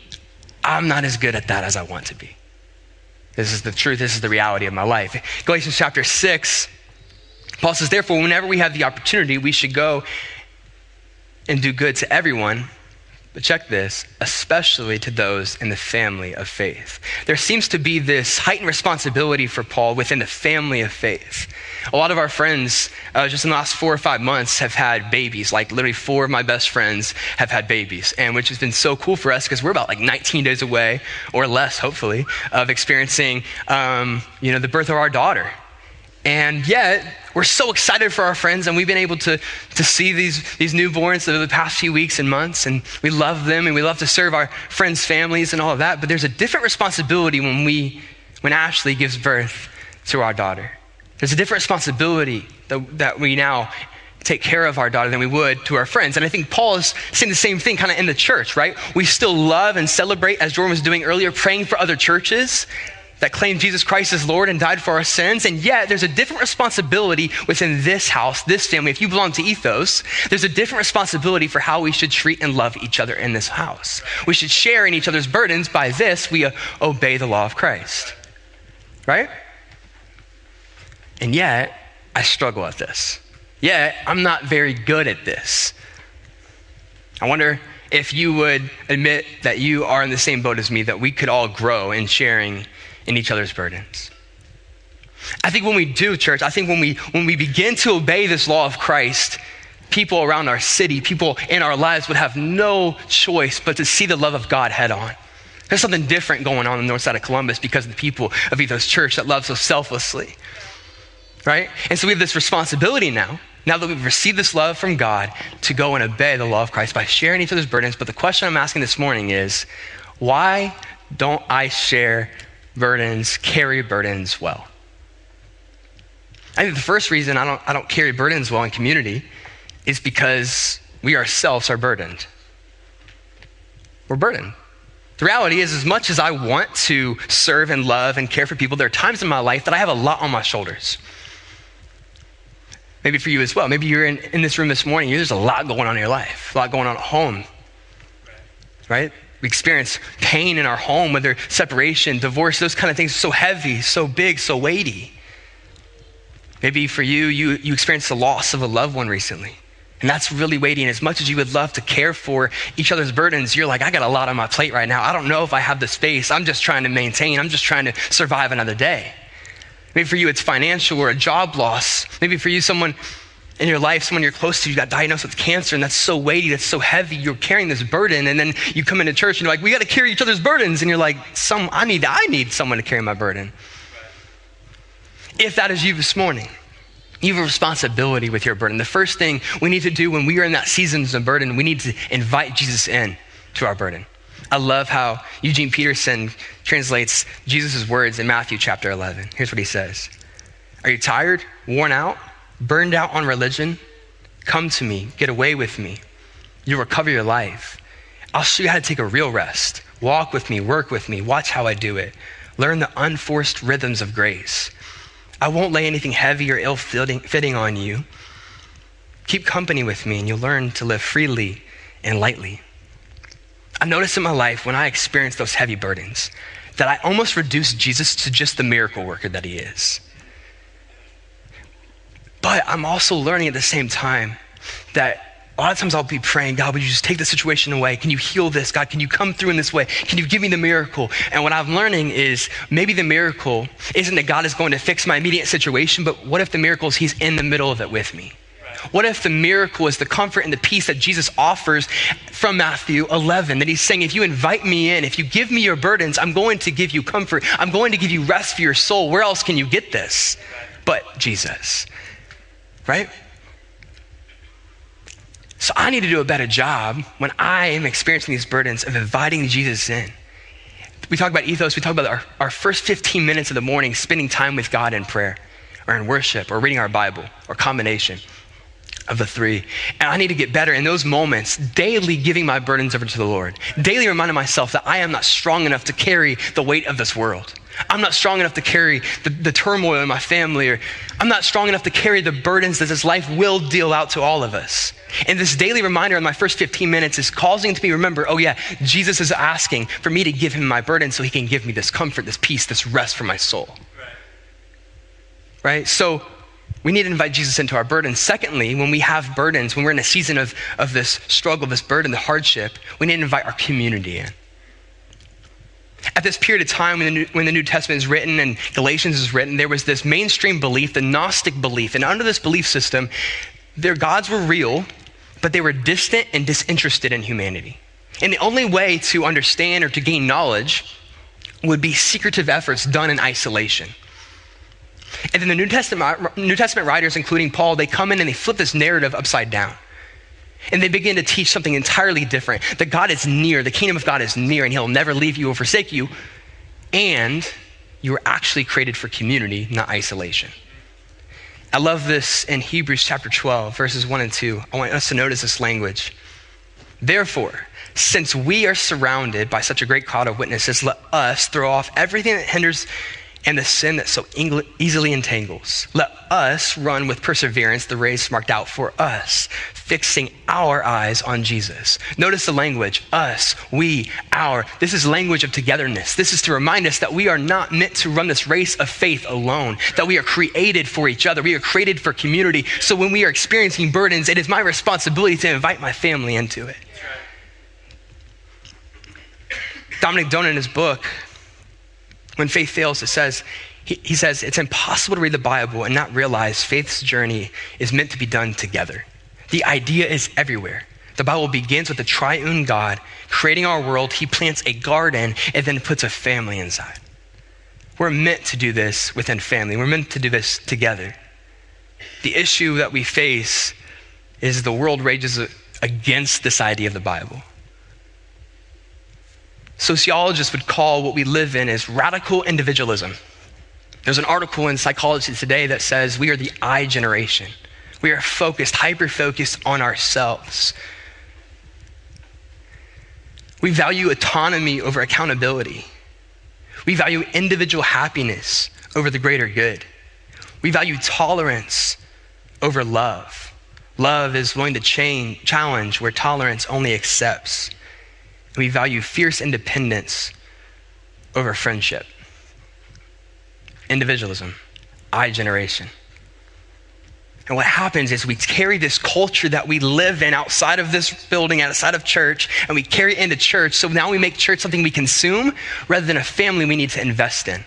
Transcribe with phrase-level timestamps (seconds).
[0.65, 2.37] I'm not as good at that as I want to be.
[3.35, 5.43] This is the truth, this is the reality of my life.
[5.45, 6.69] Galatians chapter 6,
[7.61, 10.05] Paul says, Therefore, whenever we have the opportunity, we should go
[11.49, 12.69] and do good to everyone
[13.35, 17.01] but check this, especially to those in the family of faith.
[17.27, 21.53] There seems to be this heightened responsibility for Paul within the family of faith.
[21.93, 24.75] A lot of our friends, uh, just in the last four or five months, have
[24.75, 25.53] had babies.
[25.53, 28.97] Like literally, four of my best friends have had babies, and which has been so
[28.97, 31.01] cool for us because we're about like 19 days away,
[31.33, 35.51] or less, hopefully, of experiencing, um, you know, the birth of our daughter.
[36.25, 39.41] And yet, we're so excited for our friends, and we've been able to,
[39.75, 43.45] to see these, these newborns over the past few weeks and months, and we love
[43.45, 45.99] them, and we love to serve our friends' families and all of that.
[45.99, 48.03] But there's a different responsibility when we,
[48.43, 49.69] when Ashley gives birth
[50.07, 50.71] to our daughter.
[51.23, 53.71] There's a different responsibility that, that we now
[54.25, 56.17] take care of our daughter than we would to our friends.
[56.17, 58.77] And I think Paul is saying the same thing kind of in the church, right?
[58.97, 62.67] We still love and celebrate, as Jordan was doing earlier, praying for other churches
[63.21, 65.45] that claim Jesus Christ as Lord and died for our sins.
[65.45, 68.91] And yet, there's a different responsibility within this house, this family.
[68.91, 72.57] If you belong to Ethos, there's a different responsibility for how we should treat and
[72.57, 74.03] love each other in this house.
[74.27, 75.69] We should share in each other's burdens.
[75.69, 78.13] By this, we uh, obey the law of Christ.
[79.07, 79.31] Right?
[81.23, 81.73] And yet,
[82.17, 83.21] I struggle at this.
[83.61, 85.73] Yet, I'm not very good at this.
[87.21, 87.61] I wonder
[87.93, 91.13] if you would admit that you are in the same boat as me, that we
[91.13, 92.67] could all grow in sharing
[93.07, 94.11] in each other's burdens.
[95.45, 98.27] I think when we do, church, I think when we, when we begin to obey
[98.27, 99.39] this law of Christ,
[99.91, 104.07] people around our city, people in our lives would have no choice but to see
[104.07, 105.13] the love of God head on.
[105.69, 108.33] There's something different going on in the north side of Columbus because of the people
[108.51, 110.35] of Ethos Church that love so selflessly.
[111.45, 111.71] Right?
[111.91, 115.33] And so we have this responsibility now, now that we've received this love from God,
[115.63, 117.97] to go and obey the law of Christ by sharing each other's burdens.
[117.97, 119.67] But the question I'm asking this morning is
[120.19, 120.75] why
[121.17, 122.31] don't I share
[122.77, 124.67] burdens, carry burdens well.
[126.57, 129.25] I think the first reason I don't, I don't carry burdens well in community
[129.87, 132.27] is because we ourselves are burdened.
[134.09, 134.53] We're burdened.
[135.19, 138.57] The reality is, as much as I want to serve and love and care for
[138.57, 140.99] people, there are times in my life that I have a lot on my shoulders.
[143.05, 143.69] Maybe for you as well.
[143.69, 146.09] Maybe you're in, in this room this morning, there's a lot going on in your
[146.09, 147.45] life, a lot going on at home,
[148.89, 149.13] right?
[149.41, 153.31] We experience pain in our home, whether separation, divorce, those kind of things are so
[153.33, 155.13] heavy, so big, so weighty.
[156.63, 159.57] Maybe for you, you, you experienced the loss of a loved one recently.
[160.01, 160.83] And that's really weighty.
[160.83, 163.83] And as much as you would love to care for each other's burdens, you're like,
[163.83, 165.03] I got a lot on my plate right now.
[165.03, 166.31] I don't know if I have the space.
[166.31, 167.39] I'm just trying to maintain.
[167.39, 169.13] I'm just trying to survive another day.
[169.95, 172.07] Maybe for you, it's financial or a job loss.
[172.21, 172.95] Maybe for you, someone
[173.61, 176.17] in your life, someone you're close to, you got diagnosed with cancer, and that's so
[176.17, 179.45] weighty, that's so heavy, you're carrying this burden, and then you come into church and
[179.45, 182.05] you're like, we got to carry each other's burdens, and you're like, some, I need,
[182.05, 183.53] I need someone to carry my burden.
[185.39, 186.49] If that is you this morning,
[187.21, 188.79] you have a responsibility with your burden.
[188.79, 191.55] The first thing we need to do when we are in that season of burden,
[191.57, 193.17] we need to invite Jesus in
[193.55, 194.07] to our burden.
[194.53, 196.31] I love how Eugene Peterson
[196.63, 199.31] translates Jesus' words in Matthew chapter 11.
[199.35, 200.11] Here's what he says
[200.85, 202.19] Are you tired, worn out?
[202.61, 203.79] burned out on religion,
[204.45, 205.99] come to me, get away with me.
[206.65, 207.79] You'll recover your life.
[208.35, 209.83] I'll show you how to take a real rest.
[210.01, 212.15] Walk with me, work with me, watch how I do it.
[212.59, 214.71] Learn the unforced rhythms of grace.
[215.41, 218.05] I won't lay anything heavy or ill fitting on you.
[219.27, 221.63] Keep company with me, and you'll learn to live freely
[222.05, 222.61] and lightly.
[223.83, 226.31] I noticed in my life when I experienced those heavy burdens
[226.77, 230.01] that I almost reduced Jesus to just the miracle worker that he is
[232.43, 234.37] But I'm also learning at the same time
[234.95, 237.73] that a lot of times I'll be praying, God, would you just take the situation
[237.73, 237.97] away?
[237.97, 238.71] Can you heal this?
[238.71, 239.87] God, can you come through in this way?
[239.87, 241.11] Can you give me the miracle?
[241.33, 245.09] And what I'm learning is maybe the miracle isn't that God is going to fix
[245.09, 247.91] my immediate situation, but what if the miracle is He's in the middle of it
[247.91, 248.33] with me?
[248.91, 251.87] What if the miracle is the comfort and the peace that Jesus offers
[252.33, 253.61] from Matthew 11?
[253.61, 256.33] That he's saying, if you invite me in, if you give me your burdens, I'm
[256.33, 257.45] going to give you comfort.
[257.61, 259.11] I'm going to give you rest for your soul.
[259.11, 260.37] Where else can you get this?
[260.85, 261.87] But Jesus,
[262.87, 263.09] right?
[265.59, 268.97] So I need to do a better job when I am experiencing these burdens of
[268.97, 270.11] inviting Jesus in.
[271.09, 273.95] We talk about ethos, we talk about our, our first 15 minutes of the morning
[273.95, 275.37] spending time with God in prayer
[275.87, 278.19] or in worship or reading our Bible or combination
[279.09, 279.65] of the three.
[280.01, 283.19] And I need to get better in those moments, daily giving my burdens over to
[283.19, 286.87] the Lord, daily reminding myself that I am not strong enough to carry the weight
[286.87, 287.55] of this world.
[287.89, 290.81] I'm not strong enough to carry the, the turmoil in my family, or
[291.21, 294.21] I'm not strong enough to carry the burdens that this life will deal out to
[294.21, 294.93] all of us.
[295.27, 298.39] And this daily reminder in my first 15 minutes is causing to me remember, oh
[298.39, 301.65] yeah, Jesus is asking for me to give him my burden so he can give
[301.65, 303.69] me this comfort, this peace, this rest for my soul.
[303.99, 304.15] Right?
[305.65, 305.89] right?
[305.89, 306.23] So
[306.83, 308.19] we need to invite Jesus into our burdens.
[308.19, 311.83] Secondly, when we have burdens, when we're in a season of, of this struggle, this
[311.83, 314.29] burden, the hardship, we need to invite our community in.
[316.17, 318.59] At this period of time when the, New, when the New Testament is written and
[318.75, 321.95] Galatians is written, there was this mainstream belief, the Gnostic belief.
[321.95, 323.09] And under this belief system,
[323.77, 324.85] their gods were real,
[325.41, 327.79] but they were distant and disinterested in humanity.
[328.21, 330.99] And the only way to understand or to gain knowledge
[331.63, 333.89] would be secretive efforts done in isolation.
[335.33, 338.33] And then the New Testament, New Testament writers, including Paul, they come in and they
[338.33, 339.75] flip this narrative upside down.
[340.71, 344.05] And they begin to teach something entirely different that God is near, the kingdom of
[344.05, 346.09] God is near, and He'll never leave you or forsake you.
[346.93, 347.49] And
[348.01, 350.51] you were actually created for community, not isolation.
[351.73, 354.61] I love this in Hebrews chapter 12, verses 1 and 2.
[354.73, 356.15] I want us to notice this language.
[357.01, 361.71] Therefore, since we are surrounded by such a great cloud of witnesses, let us throw
[361.71, 362.87] off everything that hinders
[363.45, 365.89] and the sin that so easily entangles.
[365.95, 371.43] Let us run with perseverance the race marked out for us, fixing our eyes on
[371.43, 371.99] Jesus.
[372.17, 374.65] Notice the language us, we, our.
[374.81, 376.15] This is language of togetherness.
[376.15, 378.89] This is to remind us that we are not meant to run this race of
[378.89, 381.43] faith alone, that we are created for each other.
[381.43, 382.65] We are created for community.
[382.81, 386.69] So when we are experiencing burdens, it is my responsibility to invite my family into
[386.69, 386.77] it.
[390.01, 391.05] Dominic Done, in his book,
[392.37, 393.43] when faith fails, it says,
[393.85, 397.93] he, he says, it's impossible to read the Bible and not realize faith's journey is
[397.93, 399.05] meant to be done together.
[399.51, 400.87] The idea is everywhere.
[401.17, 402.99] The Bible begins with the triune God
[403.29, 404.13] creating our world.
[404.13, 406.99] He plants a garden and then puts a family inside.
[407.99, 409.77] We're meant to do this within family.
[409.77, 411.15] We're meant to do this together.
[412.23, 413.75] The issue that we face
[414.41, 415.39] is the world rages
[415.83, 417.43] against this idea of the Bible.
[419.83, 423.15] Sociologists would call what we live in as radical individualism.
[424.05, 427.49] There's an article in Psychology Today that says we are the I generation.
[428.01, 430.73] We are focused, hyper focused on ourselves.
[433.61, 435.85] We value autonomy over accountability.
[436.87, 439.85] We value individual happiness over the greater good.
[440.63, 441.97] We value tolerance
[442.63, 443.53] over love.
[443.99, 447.71] Love is willing to change, challenge where tolerance only accepts.
[448.57, 450.33] We value fierce independence
[451.35, 452.07] over friendship.
[453.89, 454.55] Individualism,
[455.13, 455.89] I generation.
[457.49, 461.27] And what happens is we carry this culture that we live in outside of this
[461.27, 463.75] building, outside of church, and we carry it into church.
[463.75, 465.53] So now we make church something we consume
[465.89, 467.65] rather than a family we need to invest in.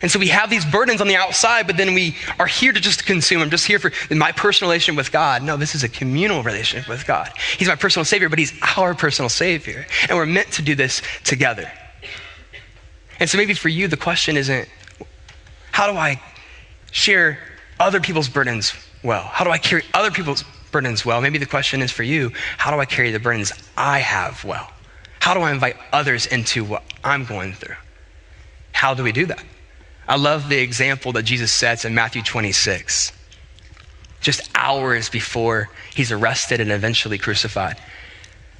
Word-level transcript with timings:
And 0.00 0.10
so 0.10 0.18
we 0.18 0.28
have 0.28 0.48
these 0.48 0.64
burdens 0.64 1.00
on 1.00 1.08
the 1.08 1.16
outside, 1.16 1.66
but 1.66 1.76
then 1.76 1.92
we 1.92 2.16
are 2.38 2.46
here 2.46 2.72
to 2.72 2.80
just 2.80 3.04
consume. 3.04 3.42
I'm 3.42 3.50
just 3.50 3.66
here 3.66 3.80
for 3.80 3.90
my 4.14 4.30
personal 4.30 4.70
relationship 4.70 4.96
with 4.96 5.10
God. 5.10 5.42
No, 5.42 5.56
this 5.56 5.74
is 5.74 5.82
a 5.82 5.88
communal 5.88 6.42
relationship 6.42 6.88
with 6.88 7.04
God. 7.06 7.32
He's 7.56 7.66
my 7.66 7.74
personal 7.74 8.04
Savior, 8.04 8.28
but 8.28 8.38
He's 8.38 8.52
our 8.76 8.94
personal 8.94 9.28
Savior. 9.28 9.86
And 10.08 10.16
we're 10.16 10.26
meant 10.26 10.52
to 10.52 10.62
do 10.62 10.76
this 10.76 11.02
together. 11.24 11.70
And 13.18 13.28
so 13.28 13.38
maybe 13.38 13.54
for 13.54 13.68
you, 13.68 13.88
the 13.88 13.96
question 13.96 14.36
isn't, 14.36 14.68
how 15.72 15.90
do 15.90 15.98
I 15.98 16.20
share 16.92 17.38
other 17.80 18.00
people's 18.00 18.28
burdens 18.28 18.72
well? 19.02 19.22
How 19.22 19.44
do 19.44 19.50
I 19.50 19.58
carry 19.58 19.82
other 19.94 20.12
people's 20.12 20.44
burdens 20.70 21.04
well? 21.04 21.20
Maybe 21.20 21.38
the 21.38 21.46
question 21.46 21.82
is 21.82 21.90
for 21.90 22.04
you, 22.04 22.30
how 22.56 22.70
do 22.70 22.78
I 22.78 22.84
carry 22.84 23.10
the 23.10 23.18
burdens 23.18 23.52
I 23.76 23.98
have 23.98 24.44
well? 24.44 24.70
How 25.18 25.34
do 25.34 25.40
I 25.40 25.50
invite 25.50 25.76
others 25.92 26.26
into 26.26 26.64
what 26.64 26.84
I'm 27.02 27.24
going 27.24 27.52
through? 27.52 27.74
How 28.72 28.94
do 28.94 29.02
we 29.02 29.10
do 29.10 29.26
that? 29.26 29.42
I 30.08 30.16
love 30.16 30.48
the 30.48 30.58
example 30.58 31.12
that 31.12 31.24
Jesus 31.24 31.52
sets 31.52 31.84
in 31.84 31.94
Matthew 31.94 32.22
26, 32.22 33.12
just 34.22 34.48
hours 34.54 35.10
before 35.10 35.68
he's 35.94 36.10
arrested 36.10 36.60
and 36.60 36.72
eventually 36.72 37.18
crucified. 37.18 37.76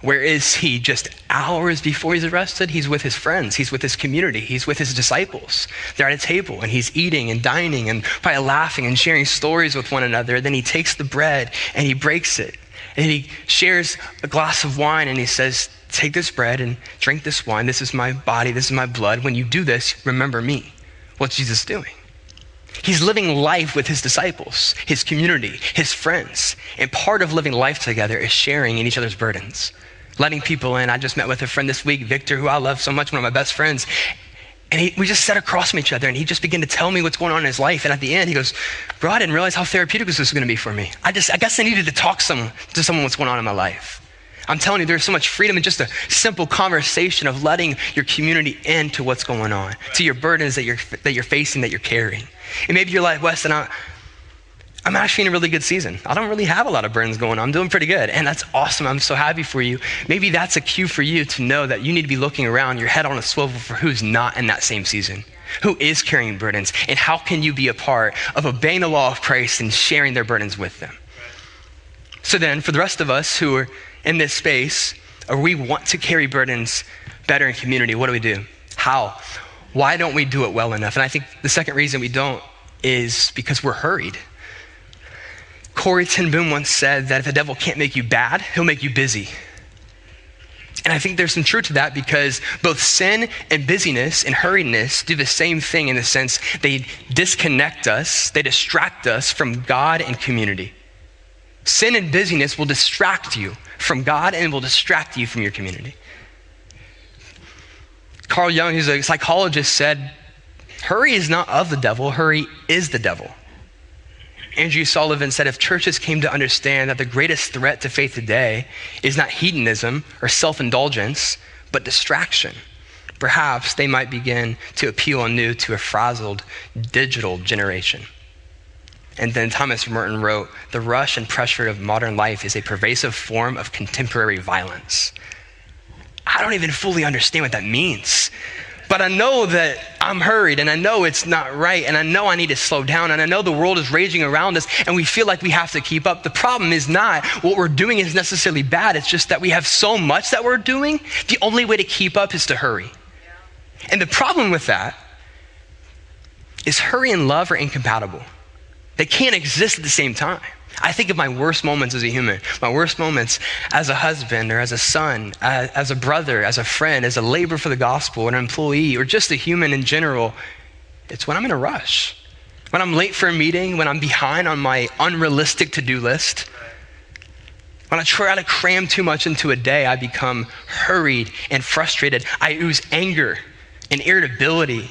Where 0.02 0.20
is 0.20 0.54
he? 0.54 0.78
Just 0.78 1.08
hours 1.30 1.80
before 1.80 2.14
he's 2.14 2.24
arrested, 2.24 2.70
he's 2.70 2.88
with 2.88 3.02
his 3.02 3.16
friends, 3.16 3.56
he's 3.56 3.72
with 3.72 3.82
his 3.82 3.96
community, 3.96 4.40
he's 4.40 4.66
with 4.66 4.78
his 4.78 4.94
disciples. 4.94 5.66
They're 5.96 6.08
at 6.08 6.22
a 6.22 6.24
table 6.24 6.60
and 6.60 6.70
he's 6.70 6.94
eating 6.94 7.30
and 7.30 7.42
dining 7.42 7.88
and 7.88 8.04
probably 8.04 8.42
laughing 8.42 8.86
and 8.86 8.96
sharing 8.96 9.24
stories 9.24 9.74
with 9.74 9.90
one 9.90 10.04
another. 10.04 10.40
Then 10.40 10.54
he 10.54 10.62
takes 10.62 10.94
the 10.94 11.04
bread 11.04 11.50
and 11.74 11.86
he 11.86 11.94
breaks 11.94 12.38
it. 12.38 12.56
And 12.96 13.06
he 13.06 13.30
shares 13.46 13.96
a 14.22 14.28
glass 14.28 14.64
of 14.64 14.76
wine 14.78 15.08
and 15.08 15.18
he 15.18 15.26
says, 15.26 15.70
Take 15.90 16.12
this 16.12 16.30
bread 16.30 16.60
and 16.60 16.76
drink 17.00 17.22
this 17.22 17.46
wine. 17.46 17.66
This 17.66 17.80
is 17.80 17.94
my 17.94 18.12
body, 18.12 18.52
this 18.52 18.66
is 18.66 18.72
my 18.72 18.86
blood. 18.86 19.24
When 19.24 19.34
you 19.34 19.44
do 19.44 19.64
this, 19.64 20.04
remember 20.06 20.42
me. 20.42 20.72
What's 21.18 21.36
Jesus 21.36 21.64
doing? 21.64 21.92
He's 22.82 23.02
living 23.02 23.34
life 23.34 23.74
with 23.74 23.86
his 23.86 24.00
disciples, 24.00 24.74
his 24.86 25.02
community, 25.02 25.58
his 25.74 25.92
friends. 25.92 26.56
And 26.78 26.90
part 26.92 27.22
of 27.22 27.32
living 27.32 27.52
life 27.52 27.80
together 27.80 28.16
is 28.18 28.30
sharing 28.30 28.78
in 28.78 28.86
each 28.86 28.96
other's 28.96 29.14
burdens, 29.14 29.72
letting 30.18 30.40
people 30.40 30.76
in. 30.76 30.90
I 30.90 30.98
just 30.98 31.16
met 31.16 31.28
with 31.28 31.42
a 31.42 31.46
friend 31.46 31.68
this 31.68 31.84
week, 31.84 32.04
Victor, 32.04 32.36
who 32.36 32.46
I 32.46 32.56
love 32.56 32.80
so 32.80 32.92
much, 32.92 33.12
one 33.12 33.18
of 33.18 33.24
my 33.24 33.30
best 33.30 33.54
friends. 33.54 33.86
And 34.70 34.80
he, 34.80 34.94
we 34.98 35.06
just 35.06 35.24
sat 35.24 35.36
across 35.36 35.70
from 35.70 35.80
each 35.80 35.92
other 35.92 36.08
and 36.08 36.16
he 36.16 36.24
just 36.24 36.42
began 36.42 36.60
to 36.60 36.66
tell 36.66 36.90
me 36.90 37.02
what's 37.02 37.16
going 37.16 37.32
on 37.32 37.40
in 37.40 37.46
his 37.46 37.58
life. 37.58 37.84
And 37.84 37.92
at 37.92 38.00
the 38.00 38.14
end, 38.14 38.28
he 38.28 38.34
goes, 38.34 38.52
Bro, 39.00 39.10
I 39.10 39.18
didn't 39.18 39.34
realize 39.34 39.54
how 39.54 39.64
therapeutic 39.64 40.06
this 40.06 40.18
was 40.18 40.32
going 40.32 40.42
to 40.42 40.48
be 40.48 40.56
for 40.56 40.72
me. 40.72 40.92
I 41.02 41.10
just, 41.10 41.32
I 41.32 41.36
guess 41.38 41.58
I 41.58 41.62
needed 41.62 41.86
to 41.86 41.92
talk 41.92 42.20
some, 42.20 42.50
to 42.74 42.84
someone 42.84 43.02
what's 43.02 43.16
going 43.16 43.30
on 43.30 43.38
in 43.38 43.44
my 43.44 43.50
life. 43.50 44.04
I'm 44.48 44.58
telling 44.58 44.80
you, 44.80 44.86
there's 44.86 45.04
so 45.04 45.12
much 45.12 45.28
freedom 45.28 45.56
in 45.56 45.62
just 45.62 45.80
a 45.80 45.88
simple 46.08 46.46
conversation 46.46 47.28
of 47.28 47.42
letting 47.42 47.76
your 47.94 48.04
community 48.06 48.58
into 48.64 49.04
what's 49.04 49.24
going 49.24 49.52
on, 49.52 49.74
to 49.94 50.04
your 50.04 50.14
burdens 50.14 50.54
that 50.54 50.64
you're, 50.64 50.78
that 51.02 51.12
you're 51.12 51.22
facing, 51.22 51.62
that 51.62 51.70
you're 51.70 51.80
carrying. 51.80 52.26
And 52.66 52.74
maybe 52.74 52.90
you're 52.90 53.02
like, 53.02 53.20
Westin, 53.20 53.50
I, 53.50 53.68
I'm 54.84 54.96
actually 54.96 55.22
in 55.22 55.28
a 55.28 55.32
really 55.32 55.50
good 55.50 55.62
season. 55.62 55.98
I 56.06 56.14
don't 56.14 56.30
really 56.30 56.46
have 56.46 56.66
a 56.66 56.70
lot 56.70 56.86
of 56.86 56.94
burdens 56.94 57.18
going 57.18 57.32
on. 57.32 57.40
I'm 57.40 57.52
doing 57.52 57.68
pretty 57.68 57.84
good. 57.84 58.08
And 58.08 58.26
that's 58.26 58.42
awesome. 58.54 58.86
I'm 58.86 59.00
so 59.00 59.14
happy 59.14 59.42
for 59.42 59.60
you. 59.60 59.78
Maybe 60.08 60.30
that's 60.30 60.56
a 60.56 60.62
cue 60.62 60.88
for 60.88 61.02
you 61.02 61.26
to 61.26 61.42
know 61.42 61.66
that 61.66 61.82
you 61.82 61.92
need 61.92 62.02
to 62.02 62.08
be 62.08 62.16
looking 62.16 62.46
around, 62.46 62.78
your 62.78 62.88
head 62.88 63.04
on 63.04 63.18
a 63.18 63.22
swivel 63.22 63.58
for 63.58 63.74
who's 63.74 64.02
not 64.02 64.38
in 64.38 64.46
that 64.46 64.62
same 64.62 64.86
season, 64.86 65.24
who 65.62 65.76
is 65.78 66.02
carrying 66.02 66.38
burdens, 66.38 66.72
and 66.88 66.98
how 66.98 67.18
can 67.18 67.42
you 67.42 67.52
be 67.52 67.68
a 67.68 67.74
part 67.74 68.14
of 68.34 68.46
obeying 68.46 68.80
the 68.80 68.88
law 68.88 69.10
of 69.10 69.20
Christ 69.20 69.60
and 69.60 69.70
sharing 69.70 70.14
their 70.14 70.24
burdens 70.24 70.56
with 70.56 70.80
them. 70.80 70.96
So 72.22 72.38
then, 72.38 72.60
for 72.60 72.72
the 72.72 72.78
rest 72.78 73.00
of 73.00 73.10
us 73.10 73.36
who 73.36 73.56
are 73.56 73.68
in 74.04 74.18
this 74.18 74.32
space, 74.34 74.94
or 75.28 75.40
we 75.40 75.54
want 75.54 75.86
to 75.86 75.98
carry 75.98 76.26
burdens 76.26 76.84
better 77.26 77.46
in 77.46 77.54
community, 77.54 77.94
what 77.94 78.06
do 78.06 78.12
we 78.12 78.20
do? 78.20 78.44
How? 78.76 79.18
Why 79.72 79.96
don't 79.96 80.14
we 80.14 80.24
do 80.24 80.44
it 80.44 80.52
well 80.52 80.72
enough? 80.72 80.96
And 80.96 81.02
I 81.02 81.08
think 81.08 81.24
the 81.42 81.48
second 81.48 81.74
reason 81.74 82.00
we 82.00 82.08
don't 82.08 82.42
is 82.82 83.32
because 83.34 83.62
we're 83.62 83.72
hurried. 83.72 84.16
Corrie 85.74 86.06
ten 86.06 86.30
Boom 86.30 86.50
once 86.50 86.70
said 86.70 87.08
that 87.08 87.20
if 87.20 87.26
the 87.26 87.32
devil 87.32 87.54
can't 87.54 87.78
make 87.78 87.94
you 87.94 88.02
bad, 88.02 88.40
he'll 88.40 88.64
make 88.64 88.82
you 88.82 88.92
busy. 88.92 89.28
And 90.84 90.92
I 90.92 90.98
think 90.98 91.16
there's 91.16 91.34
some 91.34 91.44
truth 91.44 91.66
to 91.66 91.72
that 91.74 91.94
because 91.94 92.40
both 92.62 92.80
sin 92.80 93.28
and 93.50 93.66
busyness 93.66 94.24
and 94.24 94.34
hurriedness 94.34 95.04
do 95.04 95.14
the 95.14 95.26
same 95.26 95.60
thing 95.60 95.88
in 95.88 95.96
the 95.96 96.02
sense 96.02 96.38
they 96.62 96.86
disconnect 97.12 97.86
us, 97.86 98.30
they 98.30 98.42
distract 98.42 99.06
us 99.06 99.32
from 99.32 99.60
God 99.62 100.00
and 100.00 100.18
community. 100.18 100.72
Sin 101.68 101.94
and 101.96 102.10
busyness 102.10 102.56
will 102.56 102.64
distract 102.64 103.36
you 103.36 103.54
from 103.76 104.02
God 104.02 104.32
and 104.32 104.50
will 104.50 104.60
distract 104.60 105.18
you 105.18 105.26
from 105.26 105.42
your 105.42 105.50
community. 105.50 105.94
Carl 108.26 108.50
Jung, 108.50 108.72
who's 108.72 108.88
a 108.88 109.02
psychologist, 109.02 109.74
said, 109.74 110.12
Hurry 110.84 111.12
is 111.12 111.28
not 111.28 111.46
of 111.50 111.68
the 111.68 111.76
devil, 111.76 112.12
hurry 112.12 112.46
is 112.68 112.88
the 112.88 112.98
devil. 112.98 113.30
Andrew 114.56 114.86
Sullivan 114.86 115.30
said 115.30 115.46
if 115.46 115.58
churches 115.58 115.98
came 115.98 116.22
to 116.22 116.32
understand 116.32 116.88
that 116.88 116.96
the 116.96 117.04
greatest 117.04 117.52
threat 117.52 117.82
to 117.82 117.90
faith 117.90 118.14
today 118.14 118.66
is 119.02 119.18
not 119.18 119.28
hedonism 119.28 120.04
or 120.22 120.28
self 120.28 120.60
indulgence, 120.60 121.36
but 121.70 121.84
distraction, 121.84 122.54
perhaps 123.20 123.74
they 123.74 123.86
might 123.86 124.08
begin 124.08 124.56
to 124.76 124.88
appeal 124.88 125.22
anew 125.22 125.52
to 125.52 125.74
a 125.74 125.78
frazzled 125.78 126.44
digital 126.90 127.36
generation. 127.36 128.04
And 129.18 129.34
then 129.34 129.50
Thomas 129.50 129.88
Merton 129.88 130.20
wrote 130.20 130.48
The 130.72 130.80
rush 130.80 131.16
and 131.16 131.28
pressure 131.28 131.66
of 131.66 131.80
modern 131.80 132.16
life 132.16 132.44
is 132.44 132.56
a 132.56 132.62
pervasive 132.62 133.14
form 133.14 133.56
of 133.56 133.72
contemporary 133.72 134.38
violence. 134.38 135.12
I 136.26 136.42
don't 136.42 136.52
even 136.52 136.70
fully 136.70 137.04
understand 137.04 137.42
what 137.42 137.52
that 137.52 137.64
means. 137.64 138.30
But 138.88 139.02
I 139.02 139.08
know 139.08 139.44
that 139.44 139.78
I'm 140.00 140.20
hurried 140.20 140.58
and 140.60 140.70
I 140.70 140.76
know 140.76 141.04
it's 141.04 141.26
not 141.26 141.54
right 141.54 141.84
and 141.84 141.96
I 141.96 142.02
know 142.02 142.26
I 142.26 142.36
need 142.36 142.46
to 142.48 142.56
slow 142.56 142.82
down 142.82 143.10
and 143.10 143.20
I 143.20 143.26
know 143.26 143.42
the 143.42 143.52
world 143.52 143.76
is 143.78 143.90
raging 143.90 144.22
around 144.22 144.56
us 144.56 144.66
and 144.86 144.96
we 144.96 145.04
feel 145.04 145.26
like 145.26 145.42
we 145.42 145.50
have 145.50 145.72
to 145.72 145.80
keep 145.82 146.06
up. 146.06 146.22
The 146.22 146.30
problem 146.30 146.72
is 146.72 146.88
not 146.88 147.26
what 147.42 147.58
we're 147.58 147.68
doing 147.68 147.98
is 147.98 148.14
necessarily 148.14 148.62
bad. 148.62 148.96
It's 148.96 149.08
just 149.08 149.28
that 149.28 149.42
we 149.42 149.50
have 149.50 149.66
so 149.66 149.98
much 149.98 150.30
that 150.30 150.42
we're 150.42 150.56
doing. 150.56 151.00
The 151.28 151.36
only 151.42 151.66
way 151.66 151.76
to 151.76 151.84
keep 151.84 152.16
up 152.16 152.34
is 152.34 152.46
to 152.46 152.56
hurry. 152.56 152.90
And 153.90 154.00
the 154.00 154.06
problem 154.06 154.50
with 154.50 154.66
that 154.66 154.96
is 156.64 156.78
hurry 156.78 157.12
and 157.12 157.28
love 157.28 157.50
are 157.50 157.56
incompatible. 157.56 158.22
They 158.98 159.06
can't 159.06 159.34
exist 159.34 159.78
at 159.78 159.84
the 159.84 159.90
same 159.90 160.12
time. 160.12 160.40
I 160.82 160.92
think 160.92 161.10
of 161.10 161.16
my 161.16 161.28
worst 161.28 161.64
moments 161.64 161.94
as 161.94 162.02
a 162.02 162.08
human, 162.08 162.40
my 162.60 162.70
worst 162.70 162.98
moments 162.98 163.40
as 163.72 163.88
a 163.88 163.94
husband 163.94 164.52
or 164.52 164.60
as 164.60 164.70
a 164.70 164.78
son, 164.78 165.32
as, 165.40 165.70
as, 165.70 165.90
a 165.90 165.96
brother, 165.96 166.44
as 166.44 166.58
a 166.58 166.64
friend, 166.64 167.04
as 167.04 167.16
a 167.16 167.22
laborer 167.22 167.58
for 167.58 167.68
the 167.68 167.76
gospel, 167.76 168.28
an 168.28 168.34
employee, 168.34 168.96
or 168.96 169.04
just 169.04 169.30
a 169.30 169.34
human 169.34 169.72
in 169.72 169.82
general. 169.82 170.34
It's 171.08 171.26
when 171.26 171.36
I'm 171.36 171.44
in 171.44 171.50
a 171.50 171.56
rush, 171.56 172.16
when 172.70 172.82
I'm 172.82 172.92
late 172.92 173.14
for 173.14 173.28
a 173.28 173.32
meeting, 173.32 173.76
when 173.76 173.88
I'm 173.88 173.98
behind 173.98 174.46
on 174.46 174.58
my 174.58 174.88
unrealistic 175.00 175.72
to 175.72 175.82
do 175.82 176.00
list. 176.00 176.48
When 177.88 177.98
I 177.98 178.04
try 178.04 178.34
to 178.34 178.44
cram 178.44 178.86
too 178.86 179.02
much 179.02 179.26
into 179.26 179.50
a 179.50 179.56
day, 179.56 179.86
I 179.86 179.96
become 179.96 180.44
hurried 180.66 181.30
and 181.50 181.64
frustrated. 181.64 182.24
I 182.40 182.52
ooze 182.54 182.82
anger 182.92 183.38
and 183.90 184.00
irritability. 184.02 184.90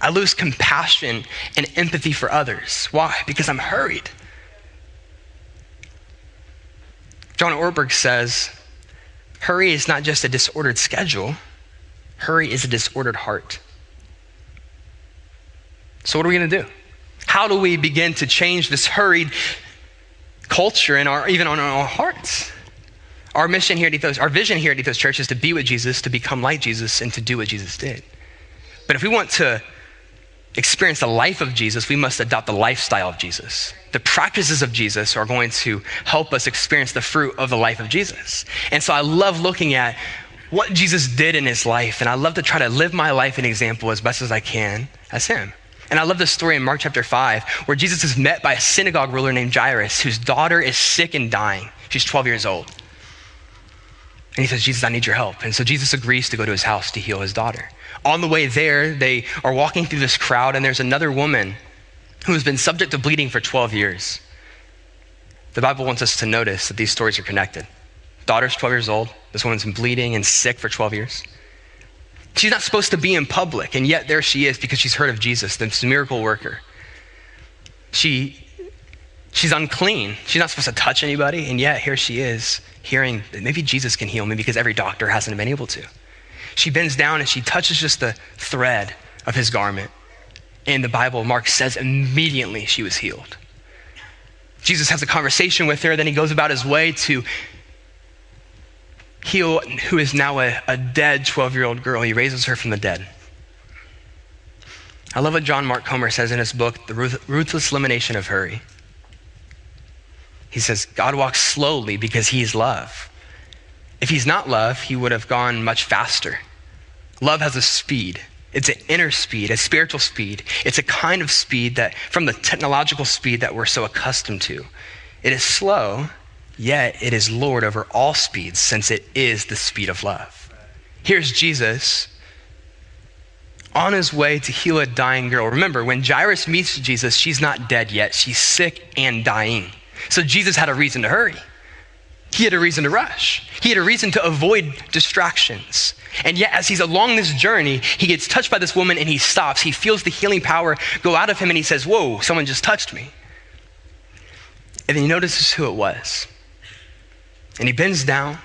I 0.00 0.10
lose 0.10 0.34
compassion 0.34 1.24
and 1.56 1.66
empathy 1.76 2.12
for 2.12 2.30
others. 2.30 2.86
Why? 2.86 3.14
Because 3.26 3.48
I'm 3.48 3.58
hurried. 3.58 4.10
John 7.36 7.52
Ortberg 7.52 7.92
says, 7.92 8.50
hurry 9.40 9.72
is 9.72 9.88
not 9.88 10.02
just 10.02 10.24
a 10.24 10.28
disordered 10.28 10.78
schedule, 10.78 11.34
hurry 12.16 12.50
is 12.50 12.64
a 12.64 12.68
disordered 12.68 13.16
heart. 13.16 13.60
So, 16.04 16.18
what 16.18 16.26
are 16.26 16.28
we 16.28 16.36
going 16.36 16.50
to 16.50 16.62
do? 16.62 16.68
How 17.26 17.46
do 17.46 17.58
we 17.60 17.76
begin 17.76 18.14
to 18.14 18.26
change 18.26 18.70
this 18.70 18.86
hurried 18.86 19.30
culture 20.48 20.96
in 20.96 21.06
our, 21.06 21.28
even 21.28 21.46
on 21.46 21.58
our 21.58 21.86
hearts? 21.86 22.50
Our 23.34 23.46
mission 23.46 23.76
here 23.76 23.88
at 23.88 23.94
Ethos, 23.94 24.18
our 24.18 24.28
vision 24.28 24.58
here 24.58 24.72
at 24.72 24.78
Ethos 24.78 24.96
Church 24.96 25.20
is 25.20 25.26
to 25.28 25.34
be 25.34 25.52
with 25.52 25.66
Jesus, 25.66 26.02
to 26.02 26.10
become 26.10 26.42
like 26.42 26.60
Jesus, 26.60 27.00
and 27.00 27.12
to 27.12 27.20
do 27.20 27.36
what 27.36 27.48
Jesus 27.48 27.76
did. 27.76 28.02
But 28.86 28.96
if 28.96 29.02
we 29.02 29.08
want 29.08 29.30
to 29.32 29.62
experience 30.56 31.00
the 31.00 31.06
life 31.06 31.40
of 31.40 31.54
Jesus, 31.54 31.88
we 31.88 31.96
must 31.96 32.20
adopt 32.20 32.46
the 32.46 32.52
lifestyle 32.52 33.08
of 33.08 33.18
Jesus. 33.18 33.72
The 33.92 34.00
practices 34.00 34.62
of 34.62 34.72
Jesus 34.72 35.16
are 35.16 35.26
going 35.26 35.50
to 35.50 35.82
help 36.04 36.32
us 36.32 36.46
experience 36.46 36.92
the 36.92 37.00
fruit 37.00 37.34
of 37.38 37.50
the 37.50 37.56
life 37.56 37.80
of 37.80 37.88
Jesus. 37.88 38.44
And 38.70 38.82
so 38.82 38.92
I 38.92 39.00
love 39.00 39.40
looking 39.40 39.74
at 39.74 39.96
what 40.50 40.72
Jesus 40.72 41.08
did 41.08 41.34
in 41.34 41.44
his 41.44 41.66
life, 41.66 42.00
and 42.00 42.08
I 42.08 42.14
love 42.14 42.34
to 42.34 42.42
try 42.42 42.58
to 42.58 42.68
live 42.68 42.94
my 42.94 43.10
life 43.10 43.38
an 43.38 43.44
example 43.44 43.90
as 43.90 44.00
best 44.00 44.22
as 44.22 44.32
I 44.32 44.40
can 44.40 44.88
as 45.12 45.26
him. 45.26 45.52
And 45.90 45.98
I 45.98 46.02
love 46.02 46.18
this 46.18 46.30
story 46.30 46.56
in 46.56 46.62
Mark 46.62 46.80
chapter 46.80 47.02
5, 47.02 47.44
where 47.66 47.76
Jesus 47.76 48.04
is 48.04 48.16
met 48.16 48.42
by 48.42 48.54
a 48.54 48.60
synagogue 48.60 49.12
ruler 49.12 49.32
named 49.32 49.54
Jairus, 49.54 50.00
whose 50.00 50.18
daughter 50.18 50.60
is 50.60 50.76
sick 50.76 51.14
and 51.14 51.30
dying. 51.30 51.68
She's 51.88 52.04
12 52.04 52.26
years 52.26 52.46
old. 52.46 52.66
And 54.36 54.44
he 54.44 54.46
says, 54.46 54.62
Jesus, 54.62 54.84
I 54.84 54.90
need 54.90 55.06
your 55.06 55.16
help. 55.16 55.42
And 55.42 55.54
so 55.54 55.64
Jesus 55.64 55.92
agrees 55.92 56.28
to 56.28 56.36
go 56.36 56.44
to 56.44 56.52
his 56.52 56.62
house 56.62 56.90
to 56.92 57.00
heal 57.00 57.20
his 57.20 57.32
daughter. 57.32 57.68
On 58.04 58.20
the 58.20 58.28
way 58.28 58.46
there, 58.46 58.94
they 58.94 59.24
are 59.44 59.52
walking 59.52 59.84
through 59.84 59.98
this 59.98 60.16
crowd, 60.16 60.56
and 60.56 60.64
there's 60.64 60.80
another 60.80 61.10
woman 61.10 61.54
who 62.26 62.32
has 62.32 62.44
been 62.44 62.56
subject 62.56 62.90
to 62.92 62.98
bleeding 62.98 63.28
for 63.28 63.40
12 63.40 63.72
years. 63.72 64.20
The 65.54 65.60
Bible 65.60 65.84
wants 65.84 66.02
us 66.02 66.16
to 66.18 66.26
notice 66.26 66.68
that 66.68 66.76
these 66.76 66.90
stories 66.90 67.18
are 67.18 67.22
connected. 67.22 67.66
Daughter's 68.26 68.54
12 68.54 68.72
years 68.72 68.88
old. 68.88 69.08
This 69.32 69.44
woman's 69.44 69.64
been 69.64 69.72
bleeding 69.72 70.14
and 70.14 70.24
sick 70.24 70.58
for 70.58 70.68
12 70.68 70.94
years. 70.94 71.22
She's 72.36 72.50
not 72.50 72.62
supposed 72.62 72.90
to 72.92 72.96
be 72.96 73.14
in 73.14 73.26
public, 73.26 73.74
and 73.74 73.86
yet 73.86 74.06
there 74.06 74.22
she 74.22 74.46
is 74.46 74.58
because 74.58 74.78
she's 74.78 74.94
heard 74.94 75.10
of 75.10 75.18
Jesus, 75.18 75.56
this 75.56 75.82
miracle 75.82 76.22
worker. 76.22 76.60
She, 77.90 78.44
she's 79.32 79.50
unclean. 79.50 80.14
She's 80.26 80.38
not 80.38 80.50
supposed 80.50 80.68
to 80.68 80.74
touch 80.74 81.02
anybody, 81.02 81.50
and 81.50 81.60
yet 81.60 81.80
here 81.80 81.96
she 81.96 82.20
is 82.20 82.60
hearing 82.82 83.22
that 83.32 83.42
maybe 83.42 83.62
Jesus 83.62 83.96
can 83.96 84.08
heal 84.08 84.26
me 84.26 84.36
because 84.36 84.56
every 84.56 84.74
doctor 84.74 85.08
hasn't 85.08 85.36
been 85.36 85.48
able 85.48 85.66
to. 85.68 85.84
She 86.58 86.70
bends 86.70 86.96
down 86.96 87.20
and 87.20 87.28
she 87.28 87.40
touches 87.40 87.78
just 87.78 88.00
the 88.00 88.16
thread 88.36 88.92
of 89.26 89.36
his 89.36 89.48
garment. 89.48 89.92
And 90.66 90.82
the 90.82 90.88
Bible, 90.88 91.22
Mark 91.22 91.46
says, 91.46 91.76
immediately 91.76 92.66
she 92.66 92.82
was 92.82 92.96
healed. 92.96 93.36
Jesus 94.60 94.90
has 94.90 95.00
a 95.00 95.06
conversation 95.06 95.68
with 95.68 95.84
her, 95.84 95.94
then 95.94 96.08
he 96.08 96.12
goes 96.12 96.32
about 96.32 96.50
his 96.50 96.64
way 96.64 96.90
to 96.90 97.22
heal 99.24 99.60
who 99.60 99.98
is 99.98 100.14
now 100.14 100.40
a, 100.40 100.60
a 100.66 100.76
dead 100.76 101.24
12 101.26 101.54
year 101.54 101.62
old 101.62 101.84
girl. 101.84 102.02
He 102.02 102.12
raises 102.12 102.46
her 102.46 102.56
from 102.56 102.70
the 102.70 102.76
dead. 102.76 103.06
I 105.14 105.20
love 105.20 105.34
what 105.34 105.44
John 105.44 105.64
Mark 105.64 105.84
Comer 105.84 106.10
says 106.10 106.32
in 106.32 106.40
his 106.40 106.52
book, 106.52 106.88
The 106.88 106.94
Ruthless 107.28 107.70
Elimination 107.70 108.16
of 108.16 108.26
Hurry. 108.26 108.62
He 110.50 110.58
says, 110.58 110.86
God 110.86 111.14
walks 111.14 111.40
slowly 111.40 111.96
because 111.96 112.26
he 112.26 112.42
is 112.42 112.52
love. 112.52 113.08
If 114.00 114.10
he's 114.10 114.26
not 114.26 114.48
love, 114.48 114.82
he 114.82 114.96
would 114.96 115.12
have 115.12 115.28
gone 115.28 115.62
much 115.62 115.84
faster. 115.84 116.40
Love 117.20 117.40
has 117.40 117.56
a 117.56 117.62
speed. 117.62 118.20
It's 118.52 118.68
an 118.68 118.78
inner 118.88 119.10
speed, 119.10 119.50
a 119.50 119.56
spiritual 119.56 120.00
speed. 120.00 120.42
It's 120.64 120.78
a 120.78 120.82
kind 120.82 121.20
of 121.20 121.30
speed 121.30 121.76
that, 121.76 121.94
from 121.94 122.24
the 122.26 122.32
technological 122.32 123.04
speed 123.04 123.40
that 123.40 123.54
we're 123.54 123.66
so 123.66 123.84
accustomed 123.84 124.42
to, 124.42 124.64
it 125.22 125.32
is 125.32 125.44
slow, 125.44 126.08
yet 126.56 127.02
it 127.02 127.12
is 127.12 127.30
Lord 127.30 127.64
over 127.64 127.86
all 127.90 128.14
speeds 128.14 128.60
since 128.60 128.90
it 128.90 129.04
is 129.14 129.46
the 129.46 129.56
speed 129.56 129.88
of 129.88 130.02
love. 130.02 130.52
Here's 131.02 131.32
Jesus 131.32 132.08
on 133.74 133.92
his 133.92 134.12
way 134.12 134.38
to 134.38 134.50
heal 134.50 134.78
a 134.78 134.86
dying 134.86 135.28
girl. 135.28 135.46
Remember, 135.46 135.84
when 135.84 136.02
Jairus 136.02 136.48
meets 136.48 136.78
Jesus, 136.78 137.16
she's 137.16 137.40
not 137.40 137.68
dead 137.68 137.92
yet, 137.92 138.14
she's 138.14 138.38
sick 138.38 138.92
and 138.96 139.24
dying. 139.24 139.70
So 140.08 140.22
Jesus 140.22 140.56
had 140.56 140.68
a 140.68 140.74
reason 140.74 141.02
to 141.02 141.08
hurry. 141.08 141.34
He 142.32 142.44
had 142.44 142.52
a 142.52 142.58
reason 142.58 142.84
to 142.84 142.90
rush. 142.90 143.48
He 143.62 143.70
had 143.70 143.78
a 143.78 143.82
reason 143.82 144.10
to 144.12 144.24
avoid 144.24 144.74
distractions. 144.92 145.94
And 146.24 146.38
yet, 146.38 146.52
as 146.52 146.68
he's 146.68 146.80
along 146.80 147.16
this 147.16 147.32
journey, 147.32 147.80
he 147.98 148.06
gets 148.06 148.28
touched 148.28 148.50
by 148.50 148.58
this 148.58 148.76
woman 148.76 148.98
and 148.98 149.08
he 149.08 149.18
stops. 149.18 149.60
He 149.60 149.72
feels 149.72 150.02
the 150.02 150.10
healing 150.10 150.40
power 150.40 150.76
go 151.02 151.16
out 151.16 151.30
of 151.30 151.38
him 151.38 151.50
and 151.50 151.56
he 151.56 151.62
says, 151.62 151.86
Whoa, 151.86 152.20
someone 152.20 152.46
just 152.46 152.62
touched 152.62 152.92
me. 152.92 153.10
And 154.86 154.96
then 154.96 155.04
he 155.04 155.08
notices 155.08 155.52
who 155.52 155.66
it 155.66 155.74
was. 155.74 156.26
And 157.58 157.68
he 157.68 157.72
bends 157.72 158.04
down 158.04 158.38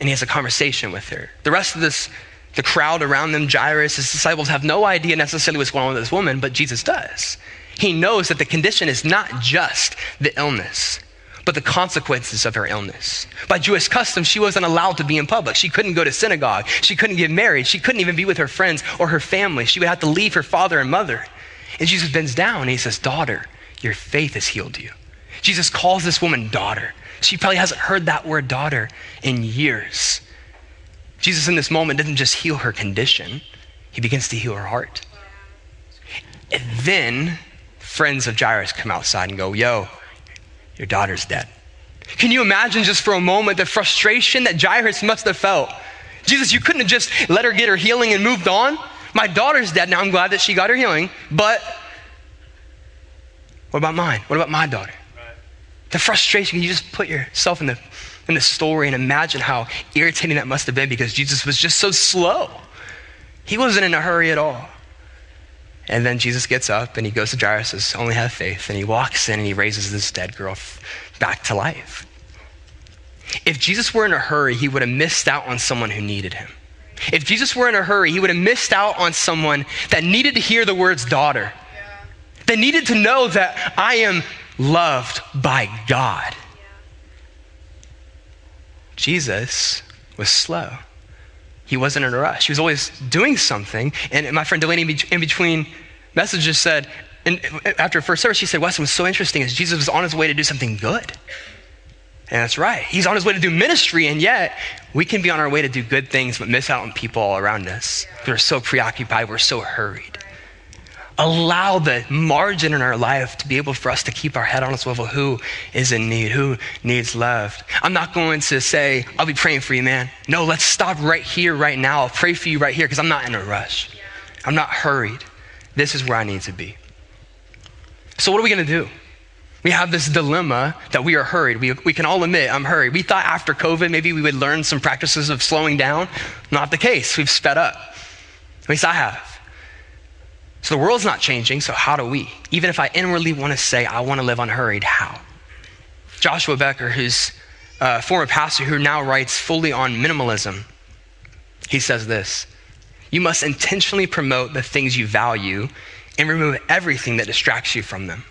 and 0.00 0.08
he 0.08 0.10
has 0.10 0.22
a 0.22 0.26
conversation 0.26 0.90
with 0.90 1.08
her. 1.10 1.30
The 1.44 1.50
rest 1.50 1.74
of 1.74 1.80
this, 1.80 2.08
the 2.56 2.62
crowd 2.62 3.02
around 3.02 3.32
them, 3.32 3.48
Jairus, 3.48 3.96
his 3.96 4.10
disciples, 4.10 4.48
have 4.48 4.64
no 4.64 4.84
idea 4.84 5.14
necessarily 5.16 5.58
what's 5.58 5.70
going 5.70 5.86
on 5.86 5.94
with 5.94 6.02
this 6.02 6.12
woman, 6.12 6.40
but 6.40 6.52
Jesus 6.52 6.82
does. 6.82 7.36
He 7.78 7.92
knows 7.92 8.28
that 8.28 8.38
the 8.38 8.44
condition 8.44 8.88
is 8.88 9.04
not 9.04 9.40
just 9.40 9.96
the 10.20 10.36
illness, 10.38 10.98
but 11.44 11.54
the 11.54 11.60
consequences 11.60 12.46
of 12.46 12.54
her 12.54 12.66
illness. 12.66 13.26
By 13.48 13.58
Jewish 13.58 13.88
custom, 13.88 14.24
she 14.24 14.38
wasn't 14.38 14.64
allowed 14.64 14.98
to 14.98 15.04
be 15.04 15.18
in 15.18 15.26
public. 15.26 15.56
She 15.56 15.68
couldn't 15.68 15.94
go 15.94 16.04
to 16.04 16.12
synagogue. 16.12 16.66
She 16.66 16.96
couldn't 16.96 17.16
get 17.16 17.30
married. 17.30 17.66
She 17.66 17.80
couldn't 17.80 18.00
even 18.00 18.16
be 18.16 18.24
with 18.24 18.38
her 18.38 18.48
friends 18.48 18.82
or 18.98 19.08
her 19.08 19.20
family. 19.20 19.64
She 19.64 19.80
would 19.80 19.88
have 19.88 20.00
to 20.00 20.06
leave 20.08 20.34
her 20.34 20.42
father 20.42 20.78
and 20.78 20.90
mother. 20.90 21.24
And 21.80 21.88
Jesus 21.88 22.12
bends 22.12 22.34
down 22.34 22.62
and 22.62 22.70
he 22.70 22.76
says, 22.76 22.98
Daughter, 22.98 23.46
your 23.80 23.94
faith 23.94 24.34
has 24.34 24.46
healed 24.46 24.78
you. 24.78 24.90
Jesus 25.40 25.70
calls 25.70 26.04
this 26.04 26.22
woman 26.22 26.48
daughter. 26.50 26.94
She 27.20 27.36
probably 27.36 27.56
hasn't 27.56 27.80
heard 27.80 28.06
that 28.06 28.26
word 28.26 28.48
daughter 28.48 28.88
in 29.22 29.42
years. 29.42 30.20
Jesus, 31.18 31.48
in 31.48 31.54
this 31.54 31.70
moment, 31.70 31.98
doesn't 31.98 32.16
just 32.16 32.34
heal 32.34 32.56
her 32.56 32.72
condition, 32.72 33.40
he 33.90 34.00
begins 34.00 34.28
to 34.28 34.36
heal 34.36 34.54
her 34.54 34.66
heart. 34.66 35.02
And 36.50 36.62
then 36.80 37.38
friends 37.78 38.26
of 38.26 38.38
Jairus 38.38 38.72
come 38.72 38.90
outside 38.90 39.28
and 39.28 39.38
go, 39.38 39.52
Yo, 39.52 39.88
your 40.76 40.86
daughter's 40.86 41.24
dead. 41.24 41.48
Can 42.06 42.30
you 42.30 42.42
imagine 42.42 42.82
just 42.82 43.02
for 43.02 43.14
a 43.14 43.20
moment 43.20 43.56
the 43.58 43.66
frustration 43.66 44.44
that 44.44 44.60
Jairus 44.60 45.02
must 45.02 45.24
have 45.26 45.36
felt? 45.36 45.70
Jesus, 46.24 46.52
you 46.52 46.60
couldn't 46.60 46.80
have 46.80 46.90
just 46.90 47.10
let 47.28 47.44
her 47.44 47.52
get 47.52 47.68
her 47.68 47.76
healing 47.76 48.12
and 48.12 48.22
moved 48.22 48.48
on. 48.48 48.78
My 49.14 49.26
daughter's 49.26 49.72
dead. 49.72 49.88
Now 49.88 50.00
I'm 50.00 50.10
glad 50.10 50.30
that 50.30 50.40
she 50.40 50.54
got 50.54 50.70
her 50.70 50.76
healing, 50.76 51.10
but 51.30 51.60
what 53.70 53.78
about 53.78 53.94
mine? 53.94 54.20
What 54.26 54.36
about 54.36 54.50
my 54.50 54.66
daughter? 54.66 54.92
Right. 55.16 55.34
The 55.90 55.98
frustration, 55.98 56.58
can 56.58 56.62
you 56.62 56.68
just 56.68 56.92
put 56.92 57.08
yourself 57.08 57.60
in 57.60 57.66
the, 57.66 57.78
in 58.28 58.34
the 58.34 58.40
story 58.40 58.86
and 58.86 58.94
imagine 58.94 59.40
how 59.40 59.66
irritating 59.94 60.36
that 60.36 60.46
must 60.46 60.66
have 60.66 60.74
been 60.74 60.88
because 60.88 61.12
Jesus 61.12 61.44
was 61.44 61.56
just 61.56 61.78
so 61.78 61.90
slow. 61.90 62.50
He 63.44 63.58
wasn't 63.58 63.84
in 63.84 63.94
a 63.94 64.00
hurry 64.00 64.30
at 64.30 64.38
all. 64.38 64.68
And 65.88 66.06
then 66.06 66.18
Jesus 66.18 66.46
gets 66.46 66.70
up 66.70 66.96
and 66.96 67.04
he 67.04 67.12
goes 67.12 67.32
to 67.32 67.36
Jairus, 67.36 67.70
says, 67.70 67.94
Only 67.96 68.14
have 68.14 68.32
faith. 68.32 68.68
And 68.68 68.78
he 68.78 68.84
walks 68.84 69.28
in 69.28 69.38
and 69.38 69.46
he 69.46 69.54
raises 69.54 69.90
this 69.90 70.10
dead 70.10 70.36
girl 70.36 70.56
back 71.18 71.42
to 71.44 71.54
life. 71.54 72.06
If 73.44 73.58
Jesus 73.58 73.92
were 73.92 74.04
in 74.04 74.12
a 74.12 74.18
hurry, 74.18 74.54
he 74.54 74.68
would 74.68 74.82
have 74.82 74.90
missed 74.90 75.26
out 75.26 75.46
on 75.46 75.58
someone 75.58 75.90
who 75.90 76.02
needed 76.02 76.34
him. 76.34 76.48
If 77.12 77.24
Jesus 77.24 77.56
were 77.56 77.68
in 77.68 77.74
a 77.74 77.82
hurry, 77.82 78.12
he 78.12 78.20
would 78.20 78.30
have 78.30 78.38
missed 78.38 78.72
out 78.72 78.98
on 78.98 79.12
someone 79.12 79.66
that 79.90 80.04
needed 80.04 80.34
to 80.34 80.40
hear 80.40 80.64
the 80.64 80.74
words 80.74 81.04
daughter, 81.04 81.52
that 82.46 82.58
needed 82.58 82.86
to 82.88 82.94
know 82.94 83.28
that 83.28 83.74
I 83.76 83.96
am 83.96 84.22
loved 84.58 85.20
by 85.34 85.68
God. 85.88 86.34
Jesus 88.94 89.82
was 90.16 90.28
slow. 90.28 90.70
He 91.72 91.78
wasn't 91.78 92.04
in 92.04 92.12
a 92.12 92.18
rush. 92.18 92.48
He 92.48 92.50
was 92.50 92.58
always 92.58 92.90
doing 93.08 93.38
something. 93.38 93.94
And 94.10 94.30
my 94.32 94.44
friend 94.44 94.60
Delaney, 94.60 94.94
in 95.10 95.20
between 95.20 95.66
messages, 96.14 96.58
said, 96.58 96.86
and 97.24 97.40
after 97.78 98.02
first 98.02 98.20
service, 98.20 98.36
she 98.36 98.44
said, 98.44 98.60
Westin 98.60 98.80
was 98.80 98.92
so 98.92 99.06
interesting 99.06 99.40
is 99.40 99.54
Jesus 99.54 99.78
was 99.78 99.88
on 99.88 100.02
his 100.02 100.14
way 100.14 100.26
to 100.26 100.34
do 100.34 100.42
something 100.42 100.76
good. 100.76 101.12
And 102.30 102.42
that's 102.42 102.58
right. 102.58 102.82
He's 102.82 103.06
on 103.06 103.14
his 103.14 103.24
way 103.24 103.32
to 103.32 103.40
do 103.40 103.50
ministry, 103.50 104.06
and 104.08 104.20
yet 104.20 104.54
we 104.92 105.06
can 105.06 105.22
be 105.22 105.30
on 105.30 105.40
our 105.40 105.48
way 105.48 105.62
to 105.62 105.68
do 105.70 105.82
good 105.82 106.10
things 106.10 106.38
but 106.38 106.46
miss 106.46 106.68
out 106.68 106.82
on 106.82 106.92
people 106.92 107.22
all 107.22 107.38
around 107.38 107.66
us. 107.68 108.06
We're 108.28 108.36
so 108.36 108.60
preoccupied, 108.60 109.30
we're 109.30 109.38
so 109.38 109.60
hurried 109.62 110.11
allow 111.18 111.78
the 111.78 112.04
margin 112.10 112.74
in 112.74 112.82
our 112.82 112.96
life 112.96 113.36
to 113.38 113.48
be 113.48 113.56
able 113.56 113.74
for 113.74 113.90
us 113.90 114.02
to 114.04 114.10
keep 114.10 114.36
our 114.36 114.44
head 114.44 114.62
on 114.62 114.72
a 114.72 114.78
swivel. 114.78 115.06
Who 115.06 115.38
is 115.74 115.92
in 115.92 116.08
need? 116.08 116.32
Who 116.32 116.56
needs 116.82 117.14
love? 117.14 117.62
I'm 117.82 117.92
not 117.92 118.14
going 118.14 118.40
to 118.40 118.60
say, 118.60 119.04
I'll 119.18 119.26
be 119.26 119.34
praying 119.34 119.60
for 119.60 119.74
you, 119.74 119.82
man. 119.82 120.10
No, 120.28 120.44
let's 120.44 120.64
stop 120.64 121.00
right 121.00 121.22
here, 121.22 121.54
right 121.54 121.78
now. 121.78 122.02
I'll 122.02 122.08
pray 122.08 122.34
for 122.34 122.48
you 122.48 122.58
right 122.58 122.74
here 122.74 122.86
because 122.86 122.98
I'm 122.98 123.08
not 123.08 123.26
in 123.26 123.34
a 123.34 123.44
rush. 123.44 123.96
I'm 124.44 124.54
not 124.54 124.70
hurried. 124.70 125.22
This 125.76 125.94
is 125.94 126.06
where 126.06 126.18
I 126.18 126.24
need 126.24 126.42
to 126.42 126.52
be. 126.52 126.76
So, 128.18 128.30
what 128.30 128.40
are 128.40 128.42
we 128.42 128.50
going 128.50 128.64
to 128.66 128.72
do? 128.72 128.88
We 129.62 129.70
have 129.70 129.92
this 129.92 130.08
dilemma 130.08 130.74
that 130.90 131.04
we 131.04 131.14
are 131.14 131.22
hurried. 131.22 131.60
We, 131.60 131.72
we 131.84 131.92
can 131.92 132.04
all 132.04 132.22
admit, 132.24 132.52
I'm 132.52 132.64
hurried. 132.64 132.92
We 132.92 133.02
thought 133.02 133.24
after 133.24 133.54
COVID, 133.54 133.90
maybe 133.90 134.12
we 134.12 134.20
would 134.20 134.34
learn 134.34 134.64
some 134.64 134.80
practices 134.80 135.30
of 135.30 135.42
slowing 135.42 135.76
down. 135.76 136.08
Not 136.50 136.72
the 136.72 136.76
case. 136.76 137.16
We've 137.16 137.30
sped 137.30 137.58
up. 137.58 137.76
At 138.64 138.68
least 138.68 138.84
I 138.84 138.92
have. 138.92 139.31
So 140.62 140.76
the 140.76 140.80
world's 140.80 141.04
not 141.04 141.20
changing, 141.20 141.60
so 141.60 141.72
how 141.72 141.96
do 141.96 142.06
we? 142.06 142.30
Even 142.52 142.70
if 142.70 142.78
I 142.78 142.88
inwardly 142.94 143.32
want 143.32 143.52
to 143.52 143.56
say, 143.56 143.84
I 143.84 144.00
want 144.00 144.20
to 144.20 144.26
live 144.26 144.38
unhurried, 144.38 144.84
how? 144.84 145.20
Joshua 146.20 146.56
Becker, 146.56 146.88
who's 146.88 147.32
a 147.80 148.00
former 148.00 148.26
pastor 148.28 148.64
who 148.64 148.78
now 148.78 149.02
writes 149.02 149.36
fully 149.36 149.72
on 149.72 149.94
minimalism, 149.94 150.62
he 151.68 151.80
says 151.80 152.06
this 152.06 152.46
You 153.10 153.20
must 153.20 153.42
intentionally 153.42 154.06
promote 154.06 154.52
the 154.52 154.62
things 154.62 154.96
you 154.96 155.06
value 155.06 155.68
and 156.16 156.28
remove 156.28 156.58
everything 156.68 157.16
that 157.16 157.26
distracts 157.26 157.74
you 157.74 157.82
from 157.82 158.06
them. 158.06 158.24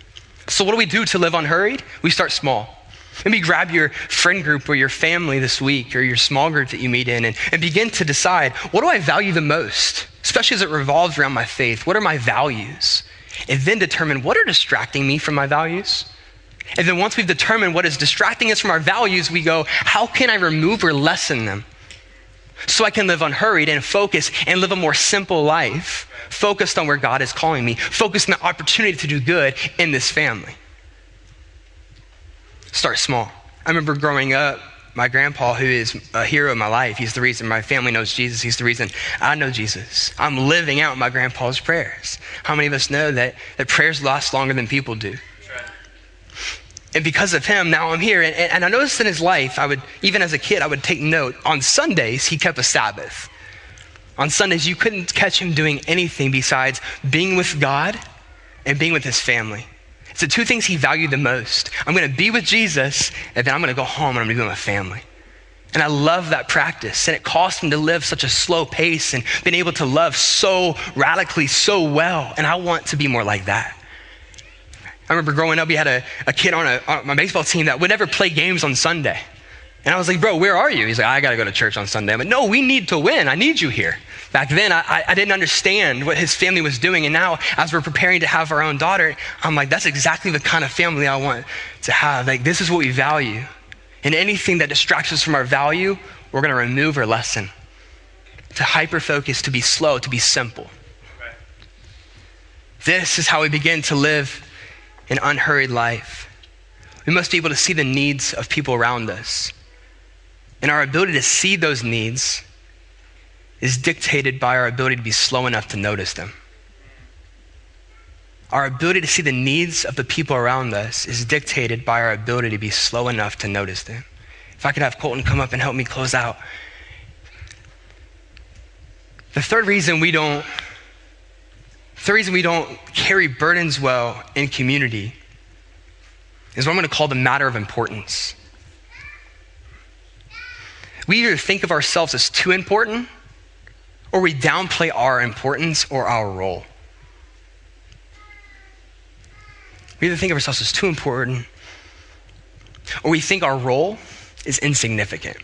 So, 0.48 0.64
what 0.64 0.72
do 0.72 0.78
we 0.78 0.86
do 0.86 1.04
to 1.04 1.18
live 1.18 1.34
unhurried? 1.34 1.82
We 2.00 2.10
start 2.10 2.32
small. 2.32 2.81
Maybe 3.24 3.40
grab 3.40 3.70
your 3.70 3.90
friend 3.90 4.42
group 4.42 4.68
or 4.68 4.74
your 4.74 4.88
family 4.88 5.38
this 5.38 5.60
week 5.60 5.94
or 5.94 6.00
your 6.00 6.16
small 6.16 6.50
group 6.50 6.70
that 6.70 6.80
you 6.80 6.88
meet 6.88 7.08
in 7.08 7.24
and, 7.24 7.36
and 7.52 7.60
begin 7.60 7.90
to 7.90 8.04
decide 8.04 8.52
what 8.72 8.80
do 8.80 8.88
I 8.88 8.98
value 8.98 9.32
the 9.32 9.40
most, 9.40 10.06
especially 10.24 10.56
as 10.56 10.62
it 10.62 10.70
revolves 10.70 11.18
around 11.18 11.32
my 11.32 11.44
faith? 11.44 11.86
What 11.86 11.96
are 11.96 12.00
my 12.00 12.18
values? 12.18 13.02
And 13.48 13.60
then 13.60 13.78
determine 13.78 14.22
what 14.22 14.36
are 14.36 14.44
distracting 14.44 15.06
me 15.06 15.18
from 15.18 15.34
my 15.34 15.46
values. 15.46 16.06
And 16.78 16.86
then 16.86 16.98
once 16.98 17.16
we've 17.16 17.26
determined 17.26 17.74
what 17.74 17.84
is 17.84 17.96
distracting 17.96 18.50
us 18.50 18.60
from 18.60 18.70
our 18.70 18.80
values, 18.80 19.30
we 19.30 19.42
go, 19.42 19.64
how 19.68 20.06
can 20.06 20.30
I 20.30 20.36
remove 20.36 20.84
or 20.84 20.92
lessen 20.92 21.44
them? 21.44 21.64
So 22.66 22.84
I 22.84 22.90
can 22.90 23.06
live 23.06 23.22
unhurried 23.22 23.68
and 23.68 23.84
focus 23.84 24.30
and 24.46 24.60
live 24.60 24.72
a 24.72 24.76
more 24.76 24.94
simple 24.94 25.42
life, 25.42 26.08
focused 26.30 26.78
on 26.78 26.86
where 26.86 26.96
God 26.96 27.20
is 27.20 27.32
calling 27.32 27.64
me, 27.64 27.74
focused 27.74 28.30
on 28.30 28.38
the 28.38 28.46
opportunity 28.46 28.96
to 28.96 29.06
do 29.06 29.20
good 29.20 29.54
in 29.78 29.90
this 29.90 30.10
family. 30.10 30.54
Start 32.72 32.98
small. 32.98 33.30
I 33.64 33.70
remember 33.70 33.94
growing 33.94 34.32
up, 34.32 34.58
my 34.94 35.08
grandpa, 35.08 35.54
who 35.54 35.64
is 35.64 35.94
a 36.12 36.24
hero 36.24 36.52
in 36.52 36.58
my 36.58 36.66
life, 36.66 36.96
he's 36.98 37.14
the 37.14 37.20
reason 37.20 37.48
my 37.48 37.62
family 37.62 37.92
knows 37.92 38.12
Jesus. 38.12 38.42
He's 38.42 38.56
the 38.56 38.64
reason 38.64 38.90
I 39.20 39.34
know 39.34 39.50
Jesus. 39.50 40.12
I'm 40.18 40.36
living 40.48 40.80
out 40.80 40.98
my 40.98 41.08
grandpa's 41.08 41.60
prayers. 41.60 42.18
How 42.42 42.54
many 42.54 42.66
of 42.66 42.72
us 42.72 42.90
know 42.90 43.12
that, 43.12 43.34
that 43.56 43.68
prayers 43.68 44.02
last 44.02 44.34
longer 44.34 44.52
than 44.52 44.66
people 44.66 44.94
do? 44.94 45.16
And 46.94 47.04
because 47.04 47.32
of 47.32 47.46
him, 47.46 47.70
now 47.70 47.90
I'm 47.90 48.00
here. 48.00 48.20
And, 48.20 48.34
and 48.34 48.64
I 48.64 48.68
noticed 48.68 49.00
in 49.00 49.06
his 49.06 49.20
life, 49.20 49.58
I 49.58 49.66
would, 49.66 49.80
even 50.02 50.20
as 50.20 50.32
a 50.34 50.38
kid, 50.38 50.60
I 50.60 50.66
would 50.66 50.82
take 50.82 51.00
note. 51.00 51.34
On 51.46 51.62
Sundays, 51.62 52.26
he 52.26 52.36
kept 52.36 52.58
a 52.58 52.62
Sabbath. 52.62 53.30
On 54.18 54.28
Sundays, 54.28 54.66
you 54.66 54.76
couldn't 54.76 55.14
catch 55.14 55.40
him 55.40 55.54
doing 55.54 55.80
anything 55.86 56.30
besides 56.30 56.80
being 57.08 57.36
with 57.36 57.58
God 57.60 57.98
and 58.66 58.78
being 58.78 58.92
with 58.92 59.04
his 59.04 59.18
family. 59.18 59.66
It's 60.12 60.20
the 60.20 60.28
two 60.28 60.44
things 60.44 60.64
he 60.64 60.76
valued 60.76 61.10
the 61.10 61.16
most. 61.16 61.70
I'm 61.86 61.94
going 61.94 62.08
to 62.08 62.16
be 62.16 62.30
with 62.30 62.44
Jesus, 62.44 63.10
and 63.34 63.46
then 63.46 63.54
I'm 63.54 63.60
going 63.60 63.74
to 63.74 63.76
go 63.76 63.84
home 63.84 64.16
and 64.16 64.20
I'm 64.20 64.26
going 64.26 64.36
to 64.36 64.42
be 64.42 64.46
with 64.46 64.50
my 64.50 64.54
family. 64.54 65.02
And 65.74 65.82
I 65.82 65.86
love 65.86 66.30
that 66.30 66.48
practice. 66.48 67.08
And 67.08 67.16
it 67.16 67.22
cost 67.22 67.62
him 67.62 67.70
to 67.70 67.78
live 67.78 68.04
such 68.04 68.24
a 68.24 68.28
slow 68.28 68.66
pace 68.66 69.14
and 69.14 69.24
being 69.42 69.56
able 69.56 69.72
to 69.72 69.86
love 69.86 70.16
so 70.16 70.76
radically, 70.94 71.46
so 71.46 71.82
well. 71.90 72.34
And 72.36 72.46
I 72.46 72.56
want 72.56 72.86
to 72.88 72.96
be 72.96 73.08
more 73.08 73.24
like 73.24 73.46
that. 73.46 73.76
I 75.08 75.14
remember 75.14 75.32
growing 75.32 75.58
up, 75.58 75.68
we 75.68 75.74
had 75.74 75.86
a, 75.86 76.04
a 76.26 76.32
kid 76.32 76.54
on, 76.54 76.66
a, 76.66 76.80
on 76.86 77.06
my 77.06 77.14
baseball 77.14 77.44
team 77.44 77.66
that 77.66 77.80
would 77.80 77.90
never 77.90 78.06
play 78.06 78.28
games 78.28 78.64
on 78.64 78.74
Sunday. 78.74 79.18
And 79.84 79.94
I 79.94 79.98
was 79.98 80.08
like, 80.08 80.20
bro, 80.20 80.36
where 80.36 80.56
are 80.56 80.70
you? 80.70 80.86
He's 80.86 80.98
like, 80.98 81.06
I 81.06 81.20
got 81.20 81.30
to 81.30 81.36
go 81.36 81.44
to 81.44 81.52
church 81.52 81.76
on 81.76 81.86
Sunday. 81.86 82.12
I'm 82.12 82.18
like, 82.18 82.28
no, 82.28 82.46
we 82.46 82.62
need 82.62 82.88
to 82.88 82.98
win. 82.98 83.28
I 83.28 83.34
need 83.34 83.60
you 83.60 83.68
here. 83.68 83.98
Back 84.32 84.48
then, 84.48 84.72
I, 84.72 85.04
I 85.06 85.14
didn't 85.14 85.32
understand 85.32 86.06
what 86.06 86.16
his 86.16 86.34
family 86.34 86.62
was 86.62 86.78
doing. 86.78 87.04
And 87.04 87.12
now, 87.12 87.38
as 87.58 87.72
we're 87.72 87.82
preparing 87.82 88.20
to 88.20 88.26
have 88.26 88.50
our 88.50 88.62
own 88.62 88.78
daughter, 88.78 89.14
I'm 89.42 89.54
like, 89.54 89.68
that's 89.68 89.84
exactly 89.84 90.30
the 90.30 90.40
kind 90.40 90.64
of 90.64 90.70
family 90.70 91.06
I 91.06 91.16
want 91.16 91.44
to 91.82 91.92
have. 91.92 92.26
Like, 92.26 92.42
this 92.42 92.62
is 92.62 92.70
what 92.70 92.78
we 92.78 92.90
value. 92.90 93.44
And 94.02 94.14
anything 94.14 94.58
that 94.58 94.70
distracts 94.70 95.12
us 95.12 95.22
from 95.22 95.34
our 95.34 95.44
value, 95.44 95.98
we're 96.32 96.40
going 96.40 96.50
to 96.50 96.56
remove 96.56 96.96
or 96.96 97.04
lessen. 97.04 97.50
To 98.56 98.64
hyper 98.64 99.00
focus, 99.00 99.42
to 99.42 99.50
be 99.50 99.60
slow, 99.60 99.98
to 99.98 100.08
be 100.08 100.18
simple. 100.18 100.68
This 102.84 103.18
is 103.18 103.28
how 103.28 103.42
we 103.42 103.48
begin 103.50 103.82
to 103.82 103.94
live 103.94 104.42
an 105.10 105.18
unhurried 105.22 105.70
life. 105.70 106.28
We 107.06 107.12
must 107.12 107.30
be 107.30 107.36
able 107.36 107.50
to 107.50 107.56
see 107.56 107.74
the 107.74 107.84
needs 107.84 108.32
of 108.32 108.48
people 108.48 108.74
around 108.74 109.10
us. 109.10 109.52
And 110.62 110.70
our 110.70 110.82
ability 110.82 111.12
to 111.12 111.22
see 111.22 111.56
those 111.56 111.84
needs 111.84 112.42
is 113.62 113.78
dictated 113.78 114.40
by 114.40 114.56
our 114.56 114.66
ability 114.66 114.96
to 114.96 115.02
be 115.02 115.12
slow 115.12 115.46
enough 115.46 115.68
to 115.68 115.76
notice 115.76 116.14
them. 116.14 116.32
Our 118.50 118.66
ability 118.66 119.00
to 119.00 119.06
see 119.06 119.22
the 119.22 119.32
needs 119.32 119.84
of 119.84 119.94
the 119.94 120.04
people 120.04 120.36
around 120.36 120.74
us 120.74 121.06
is 121.06 121.24
dictated 121.24 121.84
by 121.84 122.02
our 122.02 122.12
ability 122.12 122.50
to 122.50 122.58
be 122.58 122.70
slow 122.70 123.08
enough 123.08 123.36
to 123.36 123.48
notice 123.48 123.84
them. 123.84 124.04
If 124.58 124.66
I 124.66 124.72
could 124.72 124.82
have 124.82 124.98
Colton 124.98 125.22
come 125.22 125.40
up 125.40 125.52
and 125.52 125.62
help 125.62 125.76
me 125.76 125.84
close 125.84 126.12
out. 126.12 126.36
The 129.34 129.40
third 129.40 129.66
reason 129.66 130.00
we 130.00 130.10
don't 130.10 130.44
the 132.04 132.12
reason 132.12 132.32
we 132.34 132.42
don't 132.42 132.68
carry 132.86 133.28
burdens 133.28 133.80
well 133.80 134.20
in 134.34 134.48
community 134.48 135.14
is 136.56 136.66
what 136.66 136.72
I'm 136.72 136.76
going 136.76 136.88
to 136.88 136.94
call 136.94 137.06
the 137.06 137.14
matter 137.14 137.46
of 137.46 137.54
importance. 137.54 138.34
We 141.06 141.22
either 141.22 141.36
think 141.36 141.62
of 141.62 141.70
ourselves 141.70 142.12
as 142.12 142.28
too 142.28 142.50
important 142.50 143.08
or 144.12 144.20
we 144.20 144.34
downplay 144.34 144.90
our 144.94 145.20
importance 145.20 145.86
or 145.90 146.06
our 146.06 146.30
role. 146.30 146.64
We 150.00 150.08
either 150.08 150.16
think 150.16 150.32
of 150.32 150.36
ourselves 150.36 150.60
as 150.60 150.72
too 150.72 150.86
important 150.86 151.46
or 153.02 153.10
we 153.10 153.20
think 153.20 153.42
our 153.42 153.56
role 153.56 153.98
is 154.44 154.58
insignificant. 154.58 155.36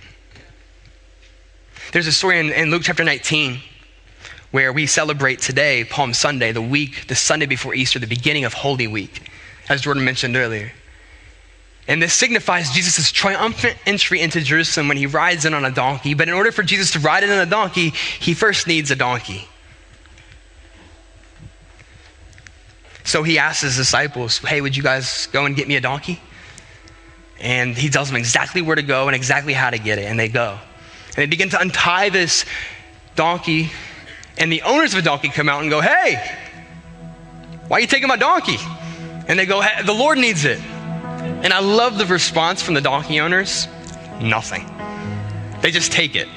There's 1.92 2.06
a 2.06 2.12
story 2.12 2.38
in, 2.38 2.50
in 2.50 2.70
Luke 2.70 2.82
chapter 2.84 3.04
19 3.04 3.60
where 4.50 4.72
we 4.72 4.86
celebrate 4.86 5.40
today, 5.40 5.84
Palm 5.84 6.12
Sunday, 6.12 6.52
the 6.52 6.62
week, 6.62 7.06
the 7.06 7.14
Sunday 7.14 7.46
before 7.46 7.74
Easter, 7.74 7.98
the 7.98 8.06
beginning 8.06 8.44
of 8.44 8.52
Holy 8.52 8.86
Week, 8.86 9.30
as 9.68 9.82
Jordan 9.82 10.04
mentioned 10.04 10.36
earlier. 10.36 10.72
And 11.88 12.02
this 12.02 12.12
signifies 12.12 12.70
Jesus' 12.70 13.10
triumphant 13.10 13.76
entry 13.86 14.20
into 14.20 14.42
Jerusalem 14.42 14.88
when 14.88 14.98
he 14.98 15.06
rides 15.06 15.46
in 15.46 15.54
on 15.54 15.64
a 15.64 15.70
donkey. 15.70 16.12
But 16.12 16.28
in 16.28 16.34
order 16.34 16.52
for 16.52 16.62
Jesus 16.62 16.90
to 16.92 16.98
ride 16.98 17.24
in 17.24 17.30
on 17.30 17.38
a 17.38 17.46
donkey, 17.46 17.90
he 18.20 18.34
first 18.34 18.66
needs 18.66 18.90
a 18.90 18.96
donkey. 18.96 19.48
So 23.04 23.22
he 23.22 23.38
asks 23.38 23.62
his 23.62 23.76
disciples, 23.76 24.36
Hey, 24.36 24.60
would 24.60 24.76
you 24.76 24.82
guys 24.82 25.28
go 25.32 25.46
and 25.46 25.56
get 25.56 25.66
me 25.66 25.76
a 25.76 25.80
donkey? 25.80 26.20
And 27.40 27.74
he 27.76 27.88
tells 27.88 28.08
them 28.08 28.16
exactly 28.16 28.60
where 28.60 28.76
to 28.76 28.82
go 28.82 29.08
and 29.08 29.16
exactly 29.16 29.54
how 29.54 29.70
to 29.70 29.78
get 29.78 29.98
it. 29.98 30.04
And 30.04 30.20
they 30.20 30.28
go. 30.28 30.58
And 31.08 31.16
they 31.16 31.26
begin 31.26 31.48
to 31.50 31.60
untie 31.60 32.10
this 32.10 32.44
donkey 33.16 33.70
and 34.36 34.52
the 34.52 34.62
owners 34.62 34.92
of 34.92 35.00
a 35.00 35.02
donkey 35.02 35.30
come 35.30 35.48
out 35.48 35.62
and 35.62 35.70
go, 35.70 35.80
Hey, 35.80 36.22
why 37.68 37.78
are 37.78 37.80
you 37.80 37.86
taking 37.86 38.08
my 38.08 38.16
donkey? 38.16 38.58
And 39.26 39.38
they 39.38 39.46
go, 39.46 39.60
hey, 39.60 39.82
The 39.84 39.94
Lord 39.94 40.18
needs 40.18 40.44
it. 40.44 40.60
And 41.42 41.52
I 41.52 41.60
love 41.60 41.98
the 41.98 42.06
response 42.06 42.62
from 42.62 42.74
the 42.74 42.80
donkey 42.80 43.20
owners 43.20 43.68
nothing. 44.20 44.66
They 45.60 45.70
just 45.70 45.92
take 45.92 46.16
it. 46.16 46.28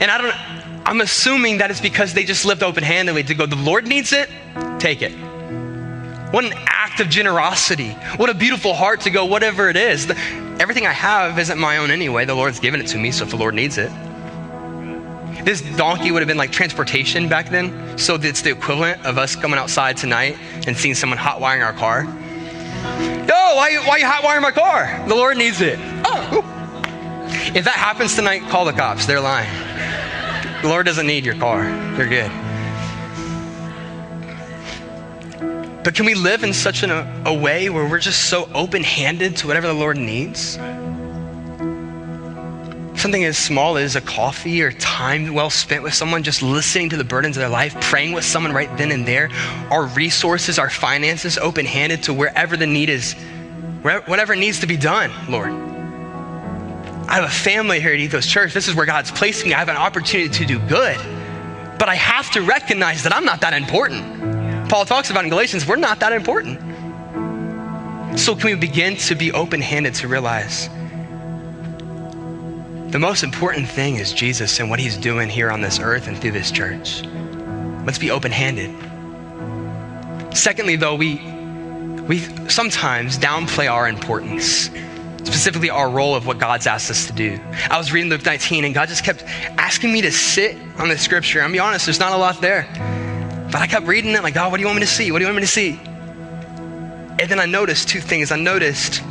And 0.00 0.10
I 0.10 0.18
don't, 0.18 0.86
I'm 0.86 1.00
assuming 1.00 1.58
that 1.58 1.70
it's 1.70 1.80
because 1.80 2.14
they 2.14 2.24
just 2.24 2.44
lived 2.44 2.62
open 2.62 2.82
handedly 2.82 3.22
to 3.24 3.34
go, 3.34 3.46
The 3.46 3.56
Lord 3.56 3.86
needs 3.86 4.12
it, 4.12 4.30
take 4.78 5.02
it. 5.02 5.12
What 6.30 6.44
an 6.44 6.52
act 6.66 7.00
of 7.00 7.08
generosity. 7.08 7.90
What 8.16 8.28
a 8.28 8.34
beautiful 8.34 8.74
heart 8.74 9.00
to 9.02 9.10
go, 9.10 9.24
whatever 9.24 9.70
it 9.70 9.76
is. 9.76 10.06
The, 10.06 10.16
everything 10.60 10.86
I 10.86 10.92
have 10.92 11.38
isn't 11.38 11.58
my 11.58 11.78
own 11.78 11.90
anyway. 11.90 12.26
The 12.26 12.34
Lord's 12.34 12.60
given 12.60 12.80
it 12.80 12.86
to 12.88 12.98
me, 12.98 13.10
so 13.10 13.24
if 13.24 13.30
the 13.30 13.36
Lord 13.36 13.54
needs 13.54 13.78
it, 13.78 13.90
this 15.44 15.62
donkey 15.76 16.10
would 16.10 16.20
have 16.20 16.28
been 16.28 16.36
like 16.36 16.52
transportation 16.52 17.28
back 17.28 17.48
then. 17.48 17.96
So 17.96 18.16
it's 18.16 18.42
the 18.42 18.50
equivalent 18.50 19.04
of 19.06 19.16
us 19.16 19.36
coming 19.36 19.58
outside 19.58 19.96
tonight 19.96 20.36
and 20.66 20.76
seeing 20.76 20.94
someone 20.94 21.18
hot 21.18 21.40
wiring 21.40 21.62
our 21.62 21.72
car. 21.72 22.06
Yo, 23.28 23.34
why, 23.34 23.76
why 23.86 23.96
you 23.98 24.06
hot 24.06 24.22
wiring 24.22 24.42
my 24.42 24.50
car? 24.52 25.04
The 25.08 25.14
Lord 25.14 25.36
needs 25.36 25.60
it. 25.60 25.78
Oh. 26.04 26.44
If 27.54 27.64
that 27.64 27.74
happens 27.74 28.14
tonight, 28.14 28.42
call 28.48 28.64
the 28.64 28.72
cops. 28.72 29.06
They're 29.06 29.20
lying. 29.20 29.50
The 30.62 30.68
Lord 30.68 30.86
doesn't 30.86 31.06
need 31.06 31.24
your 31.24 31.36
car. 31.36 31.64
You're 31.96 32.08
good. 32.08 32.30
But 35.84 35.94
can 35.94 36.04
we 36.04 36.14
live 36.14 36.44
in 36.44 36.52
such 36.52 36.82
an, 36.82 36.90
a 37.26 37.32
way 37.32 37.70
where 37.70 37.88
we're 37.88 37.98
just 37.98 38.28
so 38.28 38.48
open 38.54 38.82
handed 38.82 39.36
to 39.38 39.46
whatever 39.46 39.66
the 39.66 39.72
Lord 39.72 39.96
needs? 39.96 40.58
Something 42.98 43.24
as 43.24 43.38
small 43.38 43.76
as 43.76 43.96
a 43.96 44.00
coffee 44.00 44.62
or 44.62 44.72
time 44.72 45.32
well 45.32 45.50
spent 45.50 45.82
with 45.82 45.94
someone, 45.94 46.22
just 46.22 46.42
listening 46.42 46.88
to 46.90 46.96
the 46.96 47.04
burdens 47.04 47.36
of 47.36 47.40
their 47.40 47.48
life, 47.48 47.78
praying 47.80 48.12
with 48.12 48.24
someone 48.24 48.52
right 48.52 48.74
then 48.76 48.90
and 48.90 49.06
there, 49.06 49.30
our 49.70 49.86
resources, 49.86 50.58
our 50.58 50.70
finances 50.70 51.38
open 51.38 51.66
handed 51.66 52.02
to 52.04 52.12
wherever 52.14 52.56
the 52.56 52.66
need 52.66 52.88
is, 52.88 53.14
whatever 53.82 54.34
needs 54.36 54.60
to 54.60 54.66
be 54.66 54.76
done, 54.76 55.10
Lord. 55.28 55.50
I 57.08 57.14
have 57.14 57.24
a 57.24 57.28
family 57.28 57.80
here 57.80 57.92
at 57.92 58.00
Ethos 58.00 58.26
Church. 58.26 58.52
This 58.52 58.68
is 58.68 58.74
where 58.74 58.84
God's 58.84 59.10
placed 59.10 59.46
me. 59.46 59.54
I 59.54 59.58
have 59.58 59.70
an 59.70 59.76
opportunity 59.76 60.28
to 60.28 60.44
do 60.44 60.58
good. 60.58 60.98
But 61.78 61.88
I 61.88 61.94
have 61.94 62.30
to 62.32 62.42
recognize 62.42 63.02
that 63.04 63.14
I'm 63.14 63.24
not 63.24 63.40
that 63.40 63.54
important. 63.54 64.68
Paul 64.68 64.84
talks 64.84 65.10
about 65.10 65.24
in 65.24 65.30
Galatians, 65.30 65.66
we're 65.66 65.76
not 65.76 66.00
that 66.00 66.12
important. 66.12 66.60
So, 68.18 68.34
can 68.34 68.50
we 68.50 68.54
begin 68.56 68.96
to 68.96 69.14
be 69.14 69.32
open 69.32 69.60
handed 69.60 69.94
to 69.96 70.08
realize 70.08 70.68
the 72.90 72.98
most 72.98 73.22
important 73.22 73.68
thing 73.68 73.96
is 73.96 74.14
Jesus 74.14 74.60
and 74.60 74.70
what 74.70 74.78
he's 74.78 74.96
doing 74.96 75.28
here 75.28 75.50
on 75.50 75.60
this 75.60 75.78
earth 75.78 76.08
and 76.08 76.16
through 76.16 76.30
this 76.30 76.50
church. 76.50 77.02
Let's 77.84 77.98
be 77.98 78.10
open 78.10 78.32
handed. 78.32 78.74
Secondly, 80.34 80.76
though, 80.76 80.94
we, 80.94 81.16
we 82.08 82.20
sometimes 82.48 83.18
downplay 83.18 83.70
our 83.70 83.86
importance, 83.88 84.70
specifically 85.18 85.68
our 85.68 85.90
role 85.90 86.14
of 86.14 86.26
what 86.26 86.38
God's 86.38 86.66
asked 86.66 86.90
us 86.90 87.06
to 87.08 87.12
do. 87.12 87.38
I 87.70 87.76
was 87.76 87.92
reading 87.92 88.08
Luke 88.08 88.24
19 88.24 88.64
and 88.64 88.72
God 88.72 88.88
just 88.88 89.04
kept 89.04 89.22
asking 89.58 89.92
me 89.92 90.00
to 90.00 90.10
sit 90.10 90.56
on 90.78 90.88
the 90.88 90.96
scripture. 90.96 91.42
I'm 91.42 91.52
be 91.52 91.58
honest, 91.58 91.84
there's 91.84 92.00
not 92.00 92.12
a 92.12 92.16
lot 92.16 92.40
there. 92.40 92.66
But 93.52 93.56
I 93.56 93.66
kept 93.66 93.86
reading 93.86 94.12
it 94.12 94.22
like, 94.22 94.32
God, 94.32 94.50
what 94.50 94.56
do 94.56 94.62
you 94.62 94.66
want 94.66 94.80
me 94.80 94.86
to 94.86 94.90
see? 94.90 95.12
What 95.12 95.18
do 95.18 95.24
you 95.24 95.28
want 95.28 95.36
me 95.36 95.42
to 95.42 95.46
see? 95.46 95.78
And 97.20 97.28
then 97.28 97.38
I 97.38 97.44
noticed 97.44 97.88
two 97.88 98.00
things. 98.00 98.32
I 98.32 98.36
noticed 98.36 99.02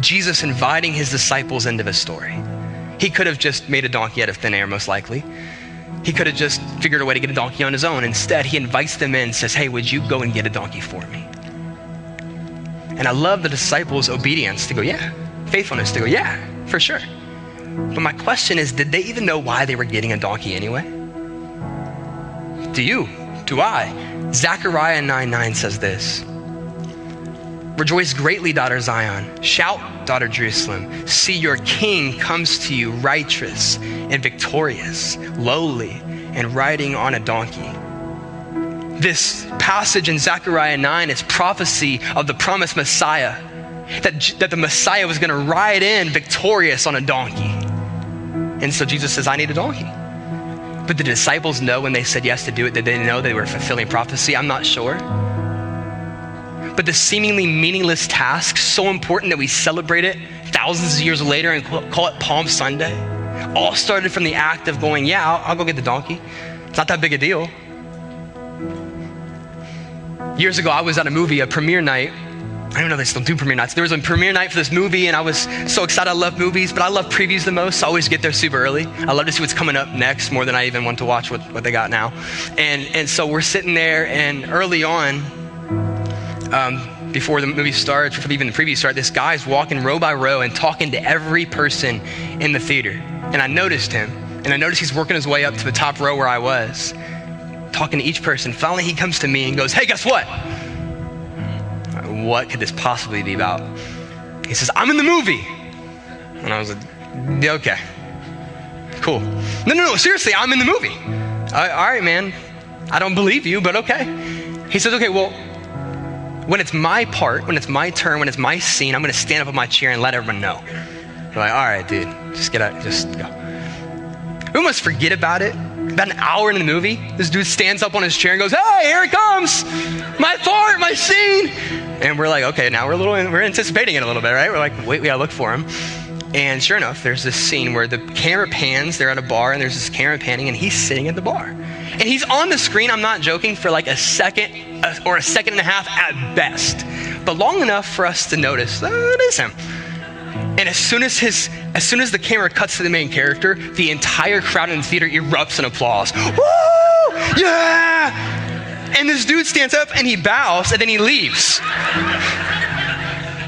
Jesus 0.00 0.42
inviting 0.42 0.92
his 0.92 1.12
disciples 1.12 1.66
into 1.66 1.84
the 1.84 1.92
story. 1.92 2.42
He 3.02 3.10
could 3.10 3.26
have 3.26 3.40
just 3.40 3.68
made 3.68 3.84
a 3.84 3.88
donkey 3.88 4.22
out 4.22 4.28
of 4.28 4.36
thin 4.36 4.54
air, 4.54 4.64
most 4.68 4.86
likely. 4.86 5.24
He 6.04 6.12
could 6.12 6.28
have 6.28 6.36
just 6.36 6.62
figured 6.80 7.00
a 7.00 7.04
way 7.04 7.14
to 7.14 7.18
get 7.18 7.30
a 7.30 7.34
donkey 7.34 7.64
on 7.64 7.72
his 7.72 7.82
own. 7.82 8.04
Instead, 8.04 8.46
he 8.46 8.56
invites 8.56 8.98
them 8.98 9.16
in 9.16 9.22
and 9.22 9.34
says, 9.34 9.52
Hey, 9.52 9.68
would 9.68 9.90
you 9.90 10.08
go 10.08 10.22
and 10.22 10.32
get 10.32 10.46
a 10.46 10.48
donkey 10.48 10.78
for 10.78 11.04
me? 11.08 11.26
And 12.96 13.08
I 13.08 13.10
love 13.10 13.42
the 13.42 13.48
disciples' 13.48 14.08
obedience 14.08 14.68
to 14.68 14.74
go, 14.74 14.82
Yeah. 14.82 15.12
Faithfulness 15.46 15.90
to 15.90 15.98
go, 15.98 16.04
Yeah, 16.04 16.38
for 16.66 16.78
sure. 16.78 17.00
But 17.92 18.02
my 18.02 18.12
question 18.12 18.56
is, 18.56 18.70
did 18.70 18.92
they 18.92 19.00
even 19.00 19.26
know 19.26 19.40
why 19.40 19.64
they 19.64 19.74
were 19.74 19.82
getting 19.82 20.12
a 20.12 20.16
donkey 20.16 20.54
anyway? 20.54 20.82
Do 22.72 22.84
you? 22.84 23.08
Do 23.46 23.60
I? 23.60 24.30
Zechariah 24.32 25.02
9 25.02 25.28
9 25.28 25.54
says 25.56 25.80
this 25.80 26.24
Rejoice 27.82 28.14
greatly, 28.14 28.52
daughter 28.52 28.78
Zion. 28.78 29.42
Shout, 29.42 30.06
daughter 30.06 30.28
Jerusalem. 30.28 31.04
See, 31.04 31.36
your 31.36 31.56
king 31.56 32.16
comes 32.16 32.60
to 32.68 32.76
you 32.76 32.92
righteous 32.92 33.76
and 33.76 34.22
victorious, 34.22 35.16
lowly, 35.36 36.00
and 36.32 36.54
riding 36.54 36.94
on 36.94 37.16
a 37.16 37.18
donkey. 37.18 37.68
This 39.00 39.48
passage 39.58 40.08
in 40.08 40.20
Zechariah 40.20 40.76
9 40.76 41.10
is 41.10 41.24
prophecy 41.24 41.98
of 42.14 42.28
the 42.28 42.34
promised 42.34 42.76
Messiah, 42.76 43.34
that, 44.02 44.32
that 44.38 44.50
the 44.50 44.56
Messiah 44.56 45.08
was 45.08 45.18
going 45.18 45.30
to 45.30 45.50
ride 45.52 45.82
in 45.82 46.08
victorious 46.10 46.86
on 46.86 46.94
a 46.94 47.00
donkey. 47.00 47.50
And 48.64 48.72
so 48.72 48.84
Jesus 48.84 49.12
says, 49.12 49.26
I 49.26 49.34
need 49.34 49.50
a 49.50 49.54
donkey. 49.54 49.90
But 50.86 50.98
the 50.98 51.04
disciples 51.04 51.60
know 51.60 51.80
when 51.80 51.94
they 51.94 52.04
said 52.04 52.24
yes 52.24 52.44
to 52.44 52.52
do 52.52 52.64
it, 52.64 52.74
did 52.74 52.84
they 52.84 53.04
know 53.04 53.20
they 53.20 53.34
were 53.34 53.44
fulfilling 53.44 53.88
prophecy? 53.88 54.36
I'm 54.36 54.46
not 54.46 54.64
sure. 54.64 55.00
But 56.76 56.86
the 56.86 56.92
seemingly 56.92 57.46
meaningless 57.46 58.06
task, 58.06 58.56
so 58.56 58.88
important 58.88 59.30
that 59.30 59.38
we 59.38 59.46
celebrate 59.46 60.04
it 60.04 60.16
thousands 60.46 60.96
of 60.96 61.02
years 61.02 61.20
later 61.22 61.52
and 61.52 61.64
call 61.92 62.06
it 62.06 62.18
Palm 62.18 62.48
Sunday, 62.48 62.94
all 63.54 63.74
started 63.74 64.12
from 64.12 64.24
the 64.24 64.34
act 64.34 64.68
of 64.68 64.80
going, 64.80 65.04
Yeah, 65.04 65.28
I'll, 65.28 65.44
I'll 65.44 65.56
go 65.56 65.64
get 65.64 65.76
the 65.76 65.82
donkey. 65.82 66.20
It's 66.68 66.78
not 66.78 66.88
that 66.88 67.00
big 67.00 67.12
a 67.12 67.18
deal. 67.18 67.48
Years 70.38 70.56
ago, 70.56 70.70
I 70.70 70.80
was 70.80 70.96
at 70.96 71.06
a 71.06 71.10
movie, 71.10 71.40
a 71.40 71.46
premiere 71.46 71.82
night. 71.82 72.10
I 72.74 72.80
don't 72.80 72.88
know 72.88 72.94
if 72.94 72.98
they 72.98 73.04
still 73.04 73.22
do 73.22 73.36
premiere 73.36 73.54
nights. 73.54 73.74
There 73.74 73.82
was 73.82 73.92
a 73.92 73.98
premiere 73.98 74.32
night 74.32 74.50
for 74.50 74.56
this 74.56 74.72
movie, 74.72 75.06
and 75.06 75.14
I 75.14 75.20
was 75.20 75.46
so 75.70 75.84
excited. 75.84 76.08
I 76.08 76.14
love 76.14 76.38
movies, 76.38 76.72
but 76.72 76.80
I 76.80 76.88
love 76.88 77.10
previews 77.10 77.44
the 77.44 77.52
most. 77.52 77.80
So 77.80 77.86
I 77.86 77.88
always 77.88 78.08
get 78.08 78.22
there 78.22 78.32
super 78.32 78.56
early. 78.56 78.86
I 78.86 79.12
love 79.12 79.26
to 79.26 79.32
see 79.32 79.42
what's 79.42 79.52
coming 79.52 79.76
up 79.76 79.88
next 79.88 80.32
more 80.32 80.46
than 80.46 80.54
I 80.54 80.64
even 80.64 80.86
want 80.86 80.96
to 80.98 81.04
watch 81.04 81.30
what, 81.30 81.42
what 81.52 81.64
they 81.64 81.70
got 81.70 81.90
now. 81.90 82.14
And, 82.56 82.86
and 82.94 83.10
so 83.10 83.26
we're 83.26 83.42
sitting 83.42 83.74
there, 83.74 84.06
and 84.06 84.46
early 84.46 84.84
on, 84.84 85.22
um, 86.52 87.12
before 87.12 87.40
the 87.40 87.46
movie 87.46 87.72
starts, 87.72 88.18
or 88.24 88.30
even 88.30 88.46
the 88.46 88.52
preview 88.52 88.76
start, 88.76 88.94
this 88.94 89.10
guy's 89.10 89.46
walking 89.46 89.82
row 89.82 89.98
by 89.98 90.14
row 90.14 90.42
and 90.42 90.54
talking 90.54 90.90
to 90.92 91.02
every 91.02 91.46
person 91.46 92.00
in 92.40 92.52
the 92.52 92.60
theater. 92.60 92.92
And 92.92 93.36
I 93.40 93.46
noticed 93.46 93.92
him, 93.92 94.10
and 94.44 94.48
I 94.48 94.56
noticed 94.56 94.80
he's 94.80 94.94
working 94.94 95.14
his 95.14 95.26
way 95.26 95.44
up 95.44 95.54
to 95.54 95.64
the 95.64 95.72
top 95.72 95.98
row 96.00 96.16
where 96.16 96.28
I 96.28 96.38
was, 96.38 96.92
talking 97.72 97.98
to 97.98 98.04
each 98.04 98.22
person. 98.22 98.52
Finally, 98.52 98.84
he 98.84 98.94
comes 98.94 99.18
to 99.20 99.28
me 99.28 99.48
and 99.48 99.56
goes, 99.56 99.72
Hey, 99.72 99.86
guess 99.86 100.04
what? 100.04 100.26
What 102.06 102.50
could 102.50 102.60
this 102.60 102.72
possibly 102.72 103.22
be 103.22 103.34
about? 103.34 103.60
He 104.46 104.54
says, 104.54 104.70
I'm 104.76 104.90
in 104.90 104.96
the 104.98 105.02
movie. 105.02 105.44
And 106.44 106.52
I 106.52 106.58
was 106.58 106.74
like, 106.74 106.82
yeah, 107.42 107.52
Okay. 107.52 107.78
cool. 109.00 109.20
No, 109.20 109.74
no, 109.74 109.84
no, 109.86 109.96
seriously, 109.96 110.34
I'm 110.34 110.52
in 110.52 110.58
the 110.58 110.64
movie. 110.64 110.94
All 111.54 111.62
right, 111.62 112.02
man. 112.02 112.32
I 112.90 112.98
don't 112.98 113.14
believe 113.14 113.46
you, 113.46 113.60
but 113.60 113.76
okay. 113.76 114.04
He 114.70 114.78
says, 114.78 114.92
okay, 114.94 115.08
well, 115.08 115.32
when 116.46 116.60
it's 116.60 116.72
my 116.72 117.04
part, 117.06 117.46
when 117.46 117.56
it's 117.56 117.68
my 117.68 117.90
turn, 117.90 118.18
when 118.18 118.28
it's 118.28 118.38
my 118.38 118.58
scene, 118.58 118.94
I'm 118.94 119.02
going 119.02 119.12
to 119.12 119.18
stand 119.18 119.42
up 119.42 119.48
on 119.48 119.54
my 119.54 119.66
chair 119.66 119.90
and 119.90 120.02
let 120.02 120.14
everyone 120.14 120.40
know. 120.40 120.60
They're 120.66 121.36
like, 121.36 121.52
all 121.52 121.64
right, 121.64 121.86
dude, 121.86 122.08
just 122.34 122.52
get 122.52 122.60
out, 122.60 122.82
just 122.82 123.10
go. 123.16 123.28
We 124.52 124.58
almost 124.58 124.82
forget 124.82 125.12
about 125.12 125.42
it. 125.42 125.54
About 125.54 126.10
an 126.10 126.18
hour 126.18 126.48
into 126.50 126.60
the 126.60 126.72
movie, 126.72 126.96
this 127.16 127.28
dude 127.28 127.46
stands 127.46 127.82
up 127.82 127.94
on 127.94 128.02
his 128.02 128.16
chair 128.16 128.32
and 128.32 128.40
goes, 128.40 128.52
hey, 128.52 128.84
here 128.84 129.02
it 129.02 129.10
comes, 129.10 129.64
my 130.18 130.36
part, 130.36 130.78
my 130.78 130.94
scene. 130.94 131.48
And 132.00 132.18
we're 132.18 132.28
like, 132.28 132.44
okay, 132.44 132.70
now 132.70 132.86
we're 132.86 132.92
a 132.92 132.96
little, 132.96 133.12
we're 133.12 133.42
anticipating 133.42 133.96
it 133.96 134.02
a 134.02 134.06
little 134.06 134.22
bit, 134.22 134.30
right? 134.30 134.50
We're 134.50 134.58
like, 134.58 134.72
wait, 134.86 135.00
we 135.00 135.06
gotta 135.06 135.18
look 135.18 135.30
for 135.30 135.52
him. 135.52 135.66
And 136.34 136.62
sure 136.62 136.78
enough, 136.78 137.02
there's 137.02 137.22
this 137.22 137.36
scene 137.36 137.74
where 137.74 137.86
the 137.86 137.98
camera 137.98 138.48
pans, 138.48 138.96
they're 138.96 139.10
at 139.10 139.18
a 139.18 139.22
bar, 139.22 139.52
and 139.52 139.60
there's 139.60 139.74
this 139.74 139.90
camera 139.90 140.18
panning, 140.18 140.48
and 140.48 140.56
he's 140.56 140.74
sitting 140.74 141.08
at 141.08 141.14
the 141.14 141.20
bar. 141.20 141.54
And 141.92 142.02
he's 142.02 142.24
on 142.24 142.48
the 142.48 142.58
screen, 142.58 142.90
I'm 142.90 143.02
not 143.02 143.20
joking, 143.20 143.54
for 143.54 143.70
like 143.70 143.86
a 143.86 143.96
second 143.96 144.84
uh, 144.84 144.94
or 145.04 145.18
a 145.18 145.22
second 145.22 145.54
and 145.54 145.60
a 145.60 145.64
half 145.64 145.88
at 145.88 146.34
best, 146.34 146.86
but 147.24 147.36
long 147.36 147.60
enough 147.60 147.86
for 147.86 148.06
us 148.06 148.30
to 148.30 148.36
notice, 148.36 148.82
oh, 148.82 148.88
it 148.88 149.20
is 149.20 149.36
him. 149.36 149.52
And 150.58 150.68
as 150.68 150.76
soon 150.76 151.02
as 151.02 151.18
his, 151.18 151.50
as 151.74 151.84
soon 151.84 152.00
as 152.00 152.10
the 152.10 152.18
camera 152.18 152.48
cuts 152.48 152.78
to 152.78 152.82
the 152.82 152.90
main 152.90 153.10
character, 153.10 153.54
the 153.54 153.90
entire 153.90 154.40
crowd 154.40 154.70
in 154.70 154.78
the 154.78 154.82
theater 154.82 155.06
erupts 155.06 155.58
in 155.58 155.64
applause. 155.64 156.12
Woo! 156.14 157.16
Yeah! 157.36 158.94
And 158.98 159.08
this 159.08 159.24
dude 159.24 159.46
stands 159.46 159.74
up 159.74 159.94
and 159.96 160.06
he 160.06 160.16
bows 160.16 160.72
and 160.72 160.80
then 160.80 160.88
he 160.88 160.98
leaves. 160.98 161.60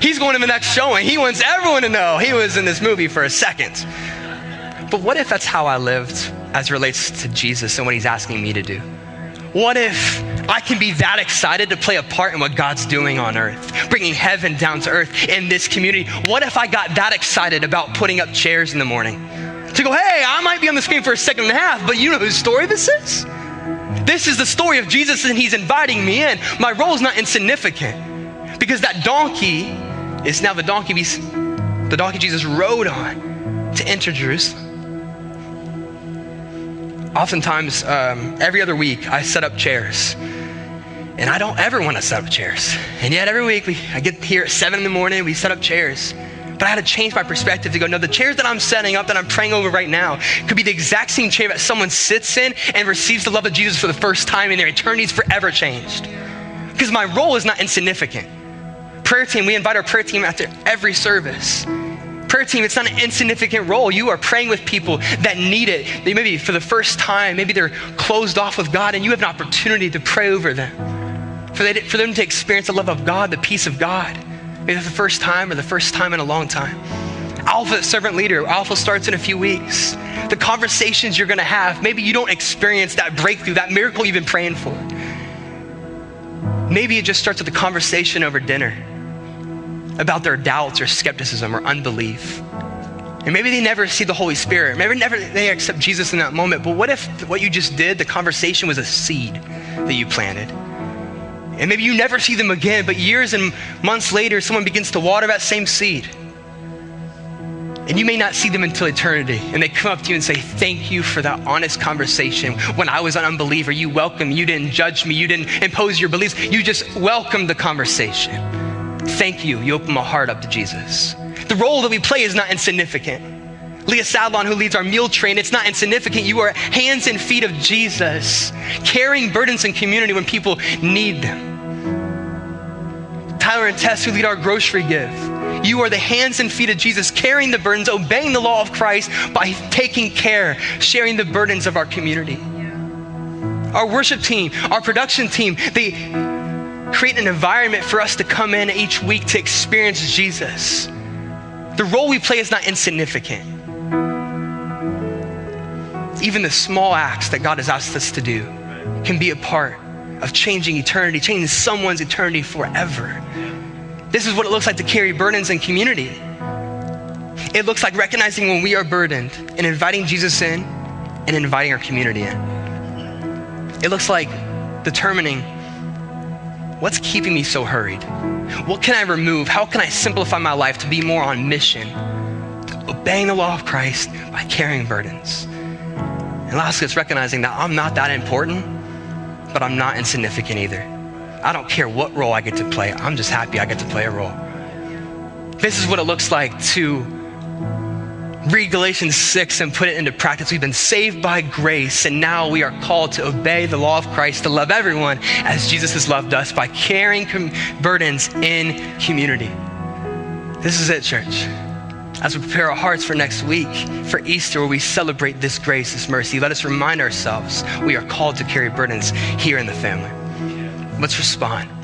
He's 0.01 0.19
going 0.19 0.35
to 0.35 0.39
the 0.39 0.47
next 0.47 0.73
showing. 0.75 1.07
He 1.07 1.17
wants 1.17 1.43
everyone 1.43 1.83
to 1.83 1.89
know 1.89 2.19
he 2.19 2.35
was 2.35 2.57
in 2.57 2.65
this 2.67 2.83
movie 2.83 3.09
for 3.09 3.25
a 3.25 3.31
second. 3.31 3.87
But 4.91 5.01
what 5.01 5.17
if 5.17 5.29
that's 5.29 5.47
how 5.47 5.67
I 5.67 5.79
lived 5.79 6.31
as 6.55 6.71
relates 6.71 7.11
to 7.23 7.29
Jesus 7.29 7.77
and 7.79 7.85
what 7.85 7.95
he's 7.95 8.07
asking 8.07 8.41
me 8.41 8.53
to 8.53 8.63
do? 8.63 8.79
What 9.53 9.77
if 9.77 10.23
I 10.49 10.61
can 10.61 10.79
be 10.79 10.93
that 10.95 11.19
excited 11.19 11.69
to 11.71 11.77
play 11.77 11.97
a 11.97 12.03
part 12.03 12.33
in 12.33 12.41
what 12.41 12.57
God's 12.57 12.87
doing 12.87 13.19
on 13.19 13.37
earth, 13.37 13.89
bringing 13.91 14.15
heaven 14.15 14.57
down 14.57 14.81
to 14.81 14.91
earth 14.91 15.29
in 15.29 15.49
this 15.49 15.69
community? 15.69 16.09
What 16.27 16.43
if 16.43 16.57
I 16.57 16.67
got 16.67 16.95
that 16.95 17.13
excited 17.13 17.65
about 17.65 17.95
putting 17.95 18.21
up 18.21 18.33
chairs 18.33 18.73
in 18.73 18.79
the 18.79 18.85
morning? 18.85 19.17
To 19.75 19.83
go, 19.83 19.93
hey, 19.93 20.25
I 20.27 20.41
might 20.43 20.61
be 20.61 20.69
on 20.69 20.77
the 20.77 20.83
screen 20.83 21.03
for 21.03 21.13
a 21.13 21.17
second 21.17 21.45
and 21.45 21.53
a 21.53 21.59
half, 21.59 21.85
but 21.87 21.99
you 21.99 22.11
know 22.11 22.19
whose 22.19 22.37
story 22.37 22.67
this 22.67 22.89
is? 22.89 23.25
This 24.07 24.29
is 24.29 24.39
the 24.39 24.47
story 24.47 24.79
of 24.79 24.89
Jesus, 24.89 25.25
and 25.25 25.37
he's 25.37 25.55
inviting 25.55 26.05
me 26.05 26.23
in. 26.23 26.39
My 26.61 26.71
role 26.73 26.95
is 26.95 27.01
not 27.01 27.19
insignificant 27.19 28.61
because 28.61 28.81
that 28.83 29.05
donkey 29.05 29.67
is 30.29 30.41
now 30.41 30.53
the 30.53 30.63
donkey, 30.63 30.95
the 31.03 31.97
donkey 31.97 32.19
Jesus 32.19 32.45
rode 32.45 32.87
on 32.87 33.73
to 33.75 33.87
enter 33.89 34.13
Jerusalem 34.13 34.74
oftentimes, 37.17 37.85
um, 37.85 38.37
every 38.41 38.61
other 38.61 38.77
week, 38.77 39.09
I 39.09 39.23
set 39.23 39.45
up 39.45 39.57
chairs. 39.57 40.15
And 41.17 41.31
I 41.31 41.39
don't 41.39 41.59
ever 41.59 41.81
want 41.81 41.97
to 41.97 42.03
set 42.03 42.25
up 42.25 42.31
chairs. 42.31 42.77
And 43.01 43.15
yet, 43.15 43.29
every 43.29 43.45
week, 43.45 43.67
we, 43.67 43.79
I 43.93 44.01
get 44.01 44.23
here 44.23 44.43
at 44.43 44.51
7 44.51 44.79
in 44.79 44.85
the 44.85 44.91
morning, 44.91 45.25
we 45.25 45.35
set 45.35 45.53
up 45.53 45.61
chairs. 45.61 46.13
But 46.55 46.63
I 46.63 46.69
had 46.69 46.77
to 46.77 46.83
change 46.83 47.15
my 47.15 47.23
perspective 47.23 47.73
to 47.73 47.79
go, 47.79 47.87
no, 47.87 47.99
the 47.99 48.09
chairs 48.09 48.37
that 48.37 48.47
I'm 48.47 48.59
setting 48.59 48.97
up, 48.97 49.07
that 49.09 49.17
I'm 49.17 49.27
praying 49.27 49.53
over 49.53 49.71
right 49.71 49.89
now, 49.89 50.19
could 50.47 50.57
be 50.57 50.63
the 50.63 50.71
exact 50.71 51.11
same 51.11 51.31
chair 51.31 51.49
that 51.49 51.61
someone 51.61 51.91
sits 51.91 52.37
in 52.37 52.55
and 52.75 52.89
receives 52.89 53.25
the 53.25 53.31
love 53.31 53.47
of 53.47 53.53
Jesus 53.53 53.79
for 53.79 53.87
the 53.87 53.93
first 53.93 54.27
time, 54.27 54.51
and 54.51 54.59
their 54.59 54.69
eternity 54.69 55.05
is 55.05 55.13
forever 55.13 55.51
changed. 55.51 56.09
Because 56.73 56.91
my 56.91 57.05
role 57.05 57.37
is 57.37 57.45
not 57.45 57.61
insignificant. 57.61 58.29
Prayer 59.05 59.27
team, 59.27 59.47
we 59.47 59.55
invite 59.55 59.77
our 59.77 59.83
prayer 59.83 60.03
team 60.03 60.25
after 60.25 60.47
every 60.67 60.95
service 60.95 61.65
prayer 62.35 62.45
team, 62.45 62.65
it's 62.65 62.75
not 62.75 62.91
an 62.91 62.99
insignificant 62.99 63.69
role. 63.69 63.93
You 63.93 64.09
are 64.09 64.19
praying 64.19 64.49
with 64.49 64.67
people 64.67 64.99
that 64.99 65.37
need 65.37 65.69
it. 65.69 65.87
They 66.05 66.15
maybe 66.15 66.37
for 66.37 66.51
the 66.51 66.61
first 66.61 66.99
time, 66.99 67.37
maybe 67.37 67.53
they're 67.53 67.69
closed 67.97 68.39
off 68.39 68.59
with 68.59 68.73
God, 68.73 68.97
and 68.97 69.05
you 69.05 69.13
have 69.13 69.21
an 69.21 69.27
opportunity 69.27 69.89
to 69.91 70.01
pray 70.01 70.31
over 70.31 70.53
them. 70.53 70.75
For, 71.55 71.63
they, 71.63 71.75
for 71.75 71.97
them 71.97 72.13
to 72.13 72.25
experience 72.25 72.67
the 72.67 72.73
love 72.73 72.89
of 72.89 73.05
God, 73.05 73.31
the 73.31 73.39
peace 73.39 73.69
of 73.69 73.79
God. 73.79 74.19
Maybe 74.65 74.81
for 74.81 74.85
the 74.85 74.97
first 74.97 75.21
time 75.21 75.53
or 75.53 75.55
the 75.55 75.63
first 75.63 75.95
time 75.95 76.13
in 76.13 76.19
a 76.19 76.25
long 76.25 76.49
time. 76.49 76.77
Alpha 77.47 77.85
servant 77.85 78.17
leader, 78.17 78.45
Alpha 78.49 78.75
starts 78.75 79.07
in 79.07 79.15
a 79.15 79.19
few 79.19 79.39
weeks. 79.39 79.93
The 80.29 80.37
conversations 80.37 81.17
you're 81.17 81.29
gonna 81.29 81.45
have, 81.45 81.85
maybe 81.85 82.03
you 82.03 82.13
don't 82.13 82.31
experience 82.31 82.97
that 82.97 83.15
breakthrough, 83.15 83.55
that 83.55 83.71
miracle 83.71 84.05
you've 84.05 84.15
been 84.15 84.25
praying 84.25 84.57
for. 84.57 84.75
Maybe 86.69 86.99
it 86.99 87.05
just 87.05 87.21
starts 87.21 87.39
with 87.39 87.47
a 87.47 87.57
conversation 87.57 88.25
over 88.25 88.41
dinner 88.41 88.75
about 89.99 90.23
their 90.23 90.37
doubts 90.37 90.81
or 90.81 90.87
skepticism 90.87 91.55
or 91.55 91.65
unbelief. 91.65 92.41
And 93.25 93.33
maybe 93.33 93.51
they 93.51 93.63
never 93.63 93.87
see 93.87 94.05
the 94.05 94.15
Holy 94.15 94.35
Spirit. 94.35 94.77
Maybe 94.77 94.97
never 94.97 95.19
they 95.19 95.49
accept 95.49 95.79
Jesus 95.79 96.13
in 96.13 96.19
that 96.19 96.35
moment. 96.35 96.63
But 96.63 96.77
what 96.77 96.91
if 96.91 97.29
what 97.29 97.41
you 97.41 97.49
just 97.49 97.77
did, 97.77 97.97
the 97.97 98.05
conversation 98.05 98.69
was 98.69 98.77
a 98.77 98.85
seed 98.85 99.35
that 99.35 99.95
you 99.95 100.07
planted? 100.07 100.51
And 101.59 101.69
maybe 101.69 101.85
you 101.85 101.97
never 101.97 102.19
see 102.19 102.35
them 102.35 102.51
again, 102.51 102.85
but 102.85 102.97
years 102.97 103.33
and 103.33 103.55
months 103.83 104.13
later, 104.13 104.41
someone 104.41 104.65
begins 104.65 104.91
to 104.91 105.01
water 105.01 105.29
that 105.29 105.41
same 105.41 105.67
seed. 105.67 106.09
And 107.87 107.99
you 107.99 108.05
may 108.05 108.17
not 108.17 108.35
see 108.35 108.49
them 108.49 108.63
until 108.63 108.89
eternity. 108.89 109.39
And 109.53 109.63
they 109.63 109.69
come 109.69 109.93
up 109.93 110.03
to 110.03 110.09
you 110.09 110.15
and 110.15 110.25
say, 110.25 110.35
Thank 110.35 110.91
you 110.91 111.03
for 111.03 111.23
that 111.23 111.47
honest 111.47 111.81
conversation. 111.81 112.55
When 112.77 112.89
I 112.89 113.01
was 113.01 113.15
an 113.15 113.25
unbeliever, 113.25 113.73
you 113.73 113.89
welcomed, 113.89 114.35
you 114.35 114.45
didn't 114.45 114.71
judge 114.71 115.07
me, 115.07 115.15
you 115.15 115.29
didn't 115.29 115.63
impose 115.63 116.01
your 116.01 116.09
beliefs, 116.09 116.39
you 116.39 116.63
just 116.63 116.95
welcomed 116.97 117.49
the 117.49 117.55
conversation. 117.55 118.64
Thank 119.07 119.45
you. 119.45 119.61
You 119.61 119.75
open 119.75 119.93
my 119.93 120.03
heart 120.03 120.31
up 120.31 120.41
to 120.43 120.49
Jesus. 120.49 121.15
The 121.49 121.57
role 121.61 121.83
that 121.83 121.91
we 121.91 121.99
play 121.99 122.23
is 122.23 122.35
not 122.35 122.51
insignificant. 122.51 123.35
Leah 123.87 124.03
Sadlon, 124.03 124.47
who 124.47 124.55
leads 124.55 124.75
our 124.75 124.83
meal 124.83 125.09
train, 125.09 125.37
it's 125.37 125.53
not 125.53 125.67
insignificant. 125.67 126.25
You 126.25 126.41
are 126.41 126.53
hands 126.53 127.07
and 127.07 127.21
feet 127.21 127.45
of 127.45 127.53
Jesus, 127.53 128.51
carrying 128.83 129.31
burdens 129.31 129.65
in 129.65 129.73
community 129.73 130.13
when 130.13 130.25
people 130.25 130.57
need 130.83 131.23
them. 131.23 131.53
Tyler 133.39 133.67
and 133.67 133.77
Tess, 133.77 134.03
who 134.05 134.13
lead 134.13 134.25
our 134.25 134.37
grocery 134.37 134.83
give, 134.85 135.13
you 135.65 135.81
are 135.83 135.91
the 135.91 135.99
hands 135.99 136.41
and 136.41 136.51
feet 136.51 136.71
of 136.71 136.79
Jesus, 136.79 137.11
carrying 137.11 137.51
the 137.51 137.59
burdens, 137.59 137.91
obeying 137.91 138.33
the 138.33 138.41
law 138.41 138.63
of 138.63 138.73
Christ 138.73 139.11
by 139.35 139.53
taking 139.71 140.11
care, 140.11 140.59
sharing 140.81 141.17
the 141.17 141.27
burdens 141.27 141.67
of 141.67 141.77
our 141.77 141.85
community. 141.85 142.39
Our 143.75 143.87
worship 143.87 144.23
team, 144.23 144.51
our 144.71 144.81
production 144.81 145.29
team, 145.29 145.57
they 145.75 145.91
create 146.95 147.19
an 147.19 147.27
environment 147.27 147.85
for 147.85 148.01
us 148.01 148.17
to 148.17 148.25
come 148.25 148.55
in 148.55 148.71
each 148.71 149.03
week 149.03 149.25
to 149.27 149.39
experience 149.39 150.13
Jesus. 150.13 150.87
The 151.77 151.89
role 151.93 152.09
we 152.09 152.21
play 152.21 152.39
is 152.39 152.53
not 152.53 152.69
insignificant. 152.69 153.45
Even 156.23 156.43
the 156.43 156.51
small 156.51 156.95
acts 156.95 157.31
that 157.31 157.43
God 157.43 157.59
has 157.59 157.69
asked 157.69 157.97
us 157.97 158.13
to 158.13 158.23
do 158.23 158.45
can 159.05 159.19
be 159.19 159.31
a 159.31 159.37
part 159.37 159.77
of 160.23 160.33
changing 160.33 160.77
eternity, 160.77 161.19
changing 161.19 161.49
someone's 161.49 162.01
eternity 162.01 162.43
forever. 162.43 163.21
This 164.11 164.27
is 164.27 164.35
what 164.35 164.47
it 164.47 164.51
looks 164.51 164.67
like 164.67 164.77
to 164.77 164.85
carry 164.85 165.11
burdens 165.11 165.51
in 165.51 165.59
community. 165.59 166.13
It 167.55 167.67
looks 167.67 167.83
like 167.83 167.97
recognizing 167.97 168.49
when 168.49 168.63
we 168.63 168.77
are 168.77 168.85
burdened 168.85 169.33
and 169.57 169.67
inviting 169.67 170.07
Jesus 170.07 170.41
in 170.41 170.63
and 170.63 171.35
inviting 171.35 171.73
our 171.73 171.79
community 171.79 172.23
in. 172.23 172.37
It 173.83 173.91
looks 173.91 174.09
like 174.09 174.29
determining 174.85 175.43
What's 176.85 176.99
keeping 176.99 177.33
me 177.33 177.45
so 177.45 177.65
hurried? 177.65 178.03
What 178.67 178.83
can 178.83 178.95
I 178.95 179.11
remove? 179.11 179.49
How 179.49 179.65
can 179.65 179.81
I 179.81 179.89
simplify 179.89 180.37
my 180.37 180.53
life 180.53 180.77
to 180.81 180.87
be 180.87 181.01
more 181.01 181.23
on 181.23 181.49
mission? 181.49 181.89
Obeying 182.87 183.29
the 183.29 183.35
law 183.35 183.55
of 183.55 183.65
Christ 183.65 184.11
by 184.31 184.45
carrying 184.51 184.85
burdens. 184.85 185.45
And 185.45 186.53
lastly, 186.53 186.85
it's 186.85 186.95
recognizing 186.95 187.41
that 187.41 187.59
I'm 187.59 187.75
not 187.75 187.95
that 187.95 188.11
important, 188.11 188.67
but 189.55 189.63
I'm 189.63 189.79
not 189.79 189.97
insignificant 189.97 190.59
either. 190.59 190.83
I 191.43 191.55
don't 191.55 191.71
care 191.71 191.89
what 191.89 192.15
role 192.15 192.35
I 192.35 192.43
get 192.43 192.55
to 192.59 192.69
play, 192.69 192.93
I'm 192.93 193.17
just 193.17 193.31
happy 193.31 193.59
I 193.59 193.65
get 193.65 193.79
to 193.79 193.87
play 193.87 194.05
a 194.05 194.11
role. 194.11 194.35
This 195.57 195.79
is 195.79 195.87
what 195.87 195.99
it 195.99 196.03
looks 196.03 196.31
like 196.31 196.63
to 196.75 197.03
read 198.47 198.71
Galatians 198.71 199.17
6 199.17 199.61
and 199.61 199.73
put 199.73 199.89
it 199.89 199.97
into 199.97 200.13
practice. 200.13 200.51
We've 200.51 200.61
been 200.61 200.73
saved 200.73 201.23
by 201.23 201.41
grace, 201.41 202.05
and 202.05 202.21
now 202.21 202.49
we 202.49 202.63
are 202.63 202.79
called 202.83 203.13
to 203.13 203.27
obey 203.27 203.67
the 203.67 203.77
law 203.77 203.99
of 203.99 204.07
Christ, 204.09 204.43
to 204.45 204.49
love 204.49 204.71
everyone 204.71 205.19
as 205.45 205.69
Jesus 205.69 205.93
has 205.95 206.09
loved 206.09 206.35
us 206.35 206.53
by 206.53 206.69
carrying 206.69 207.27
com- 207.27 207.53
burdens 207.81 208.29
in 208.35 208.99
community. 209.01 209.51
This 210.61 210.81
is 210.81 210.91
it, 210.91 211.03
church. 211.03 211.45
As 212.23 212.37
we 212.37 212.43
prepare 212.43 212.71
our 212.71 212.77
hearts 212.77 213.05
for 213.05 213.15
next 213.15 213.43
week, 213.43 213.69
for 214.07 214.21
Easter, 214.21 214.61
where 214.61 214.69
we 214.69 214.79
celebrate 214.79 215.41
this 215.41 215.59
grace, 215.59 215.93
this 215.93 216.09
mercy, 216.09 216.41
let 216.41 216.51
us 216.51 216.65
remind 216.65 217.01
ourselves 217.01 217.65
we 217.83 217.97
are 217.97 218.07
called 218.07 218.37
to 218.37 218.45
carry 218.45 218.71
burdens 218.71 219.11
here 219.39 219.59
in 219.59 219.67
the 219.67 219.75
family. 219.75 220.11
Let's 221.01 221.19
respond. 221.19 221.84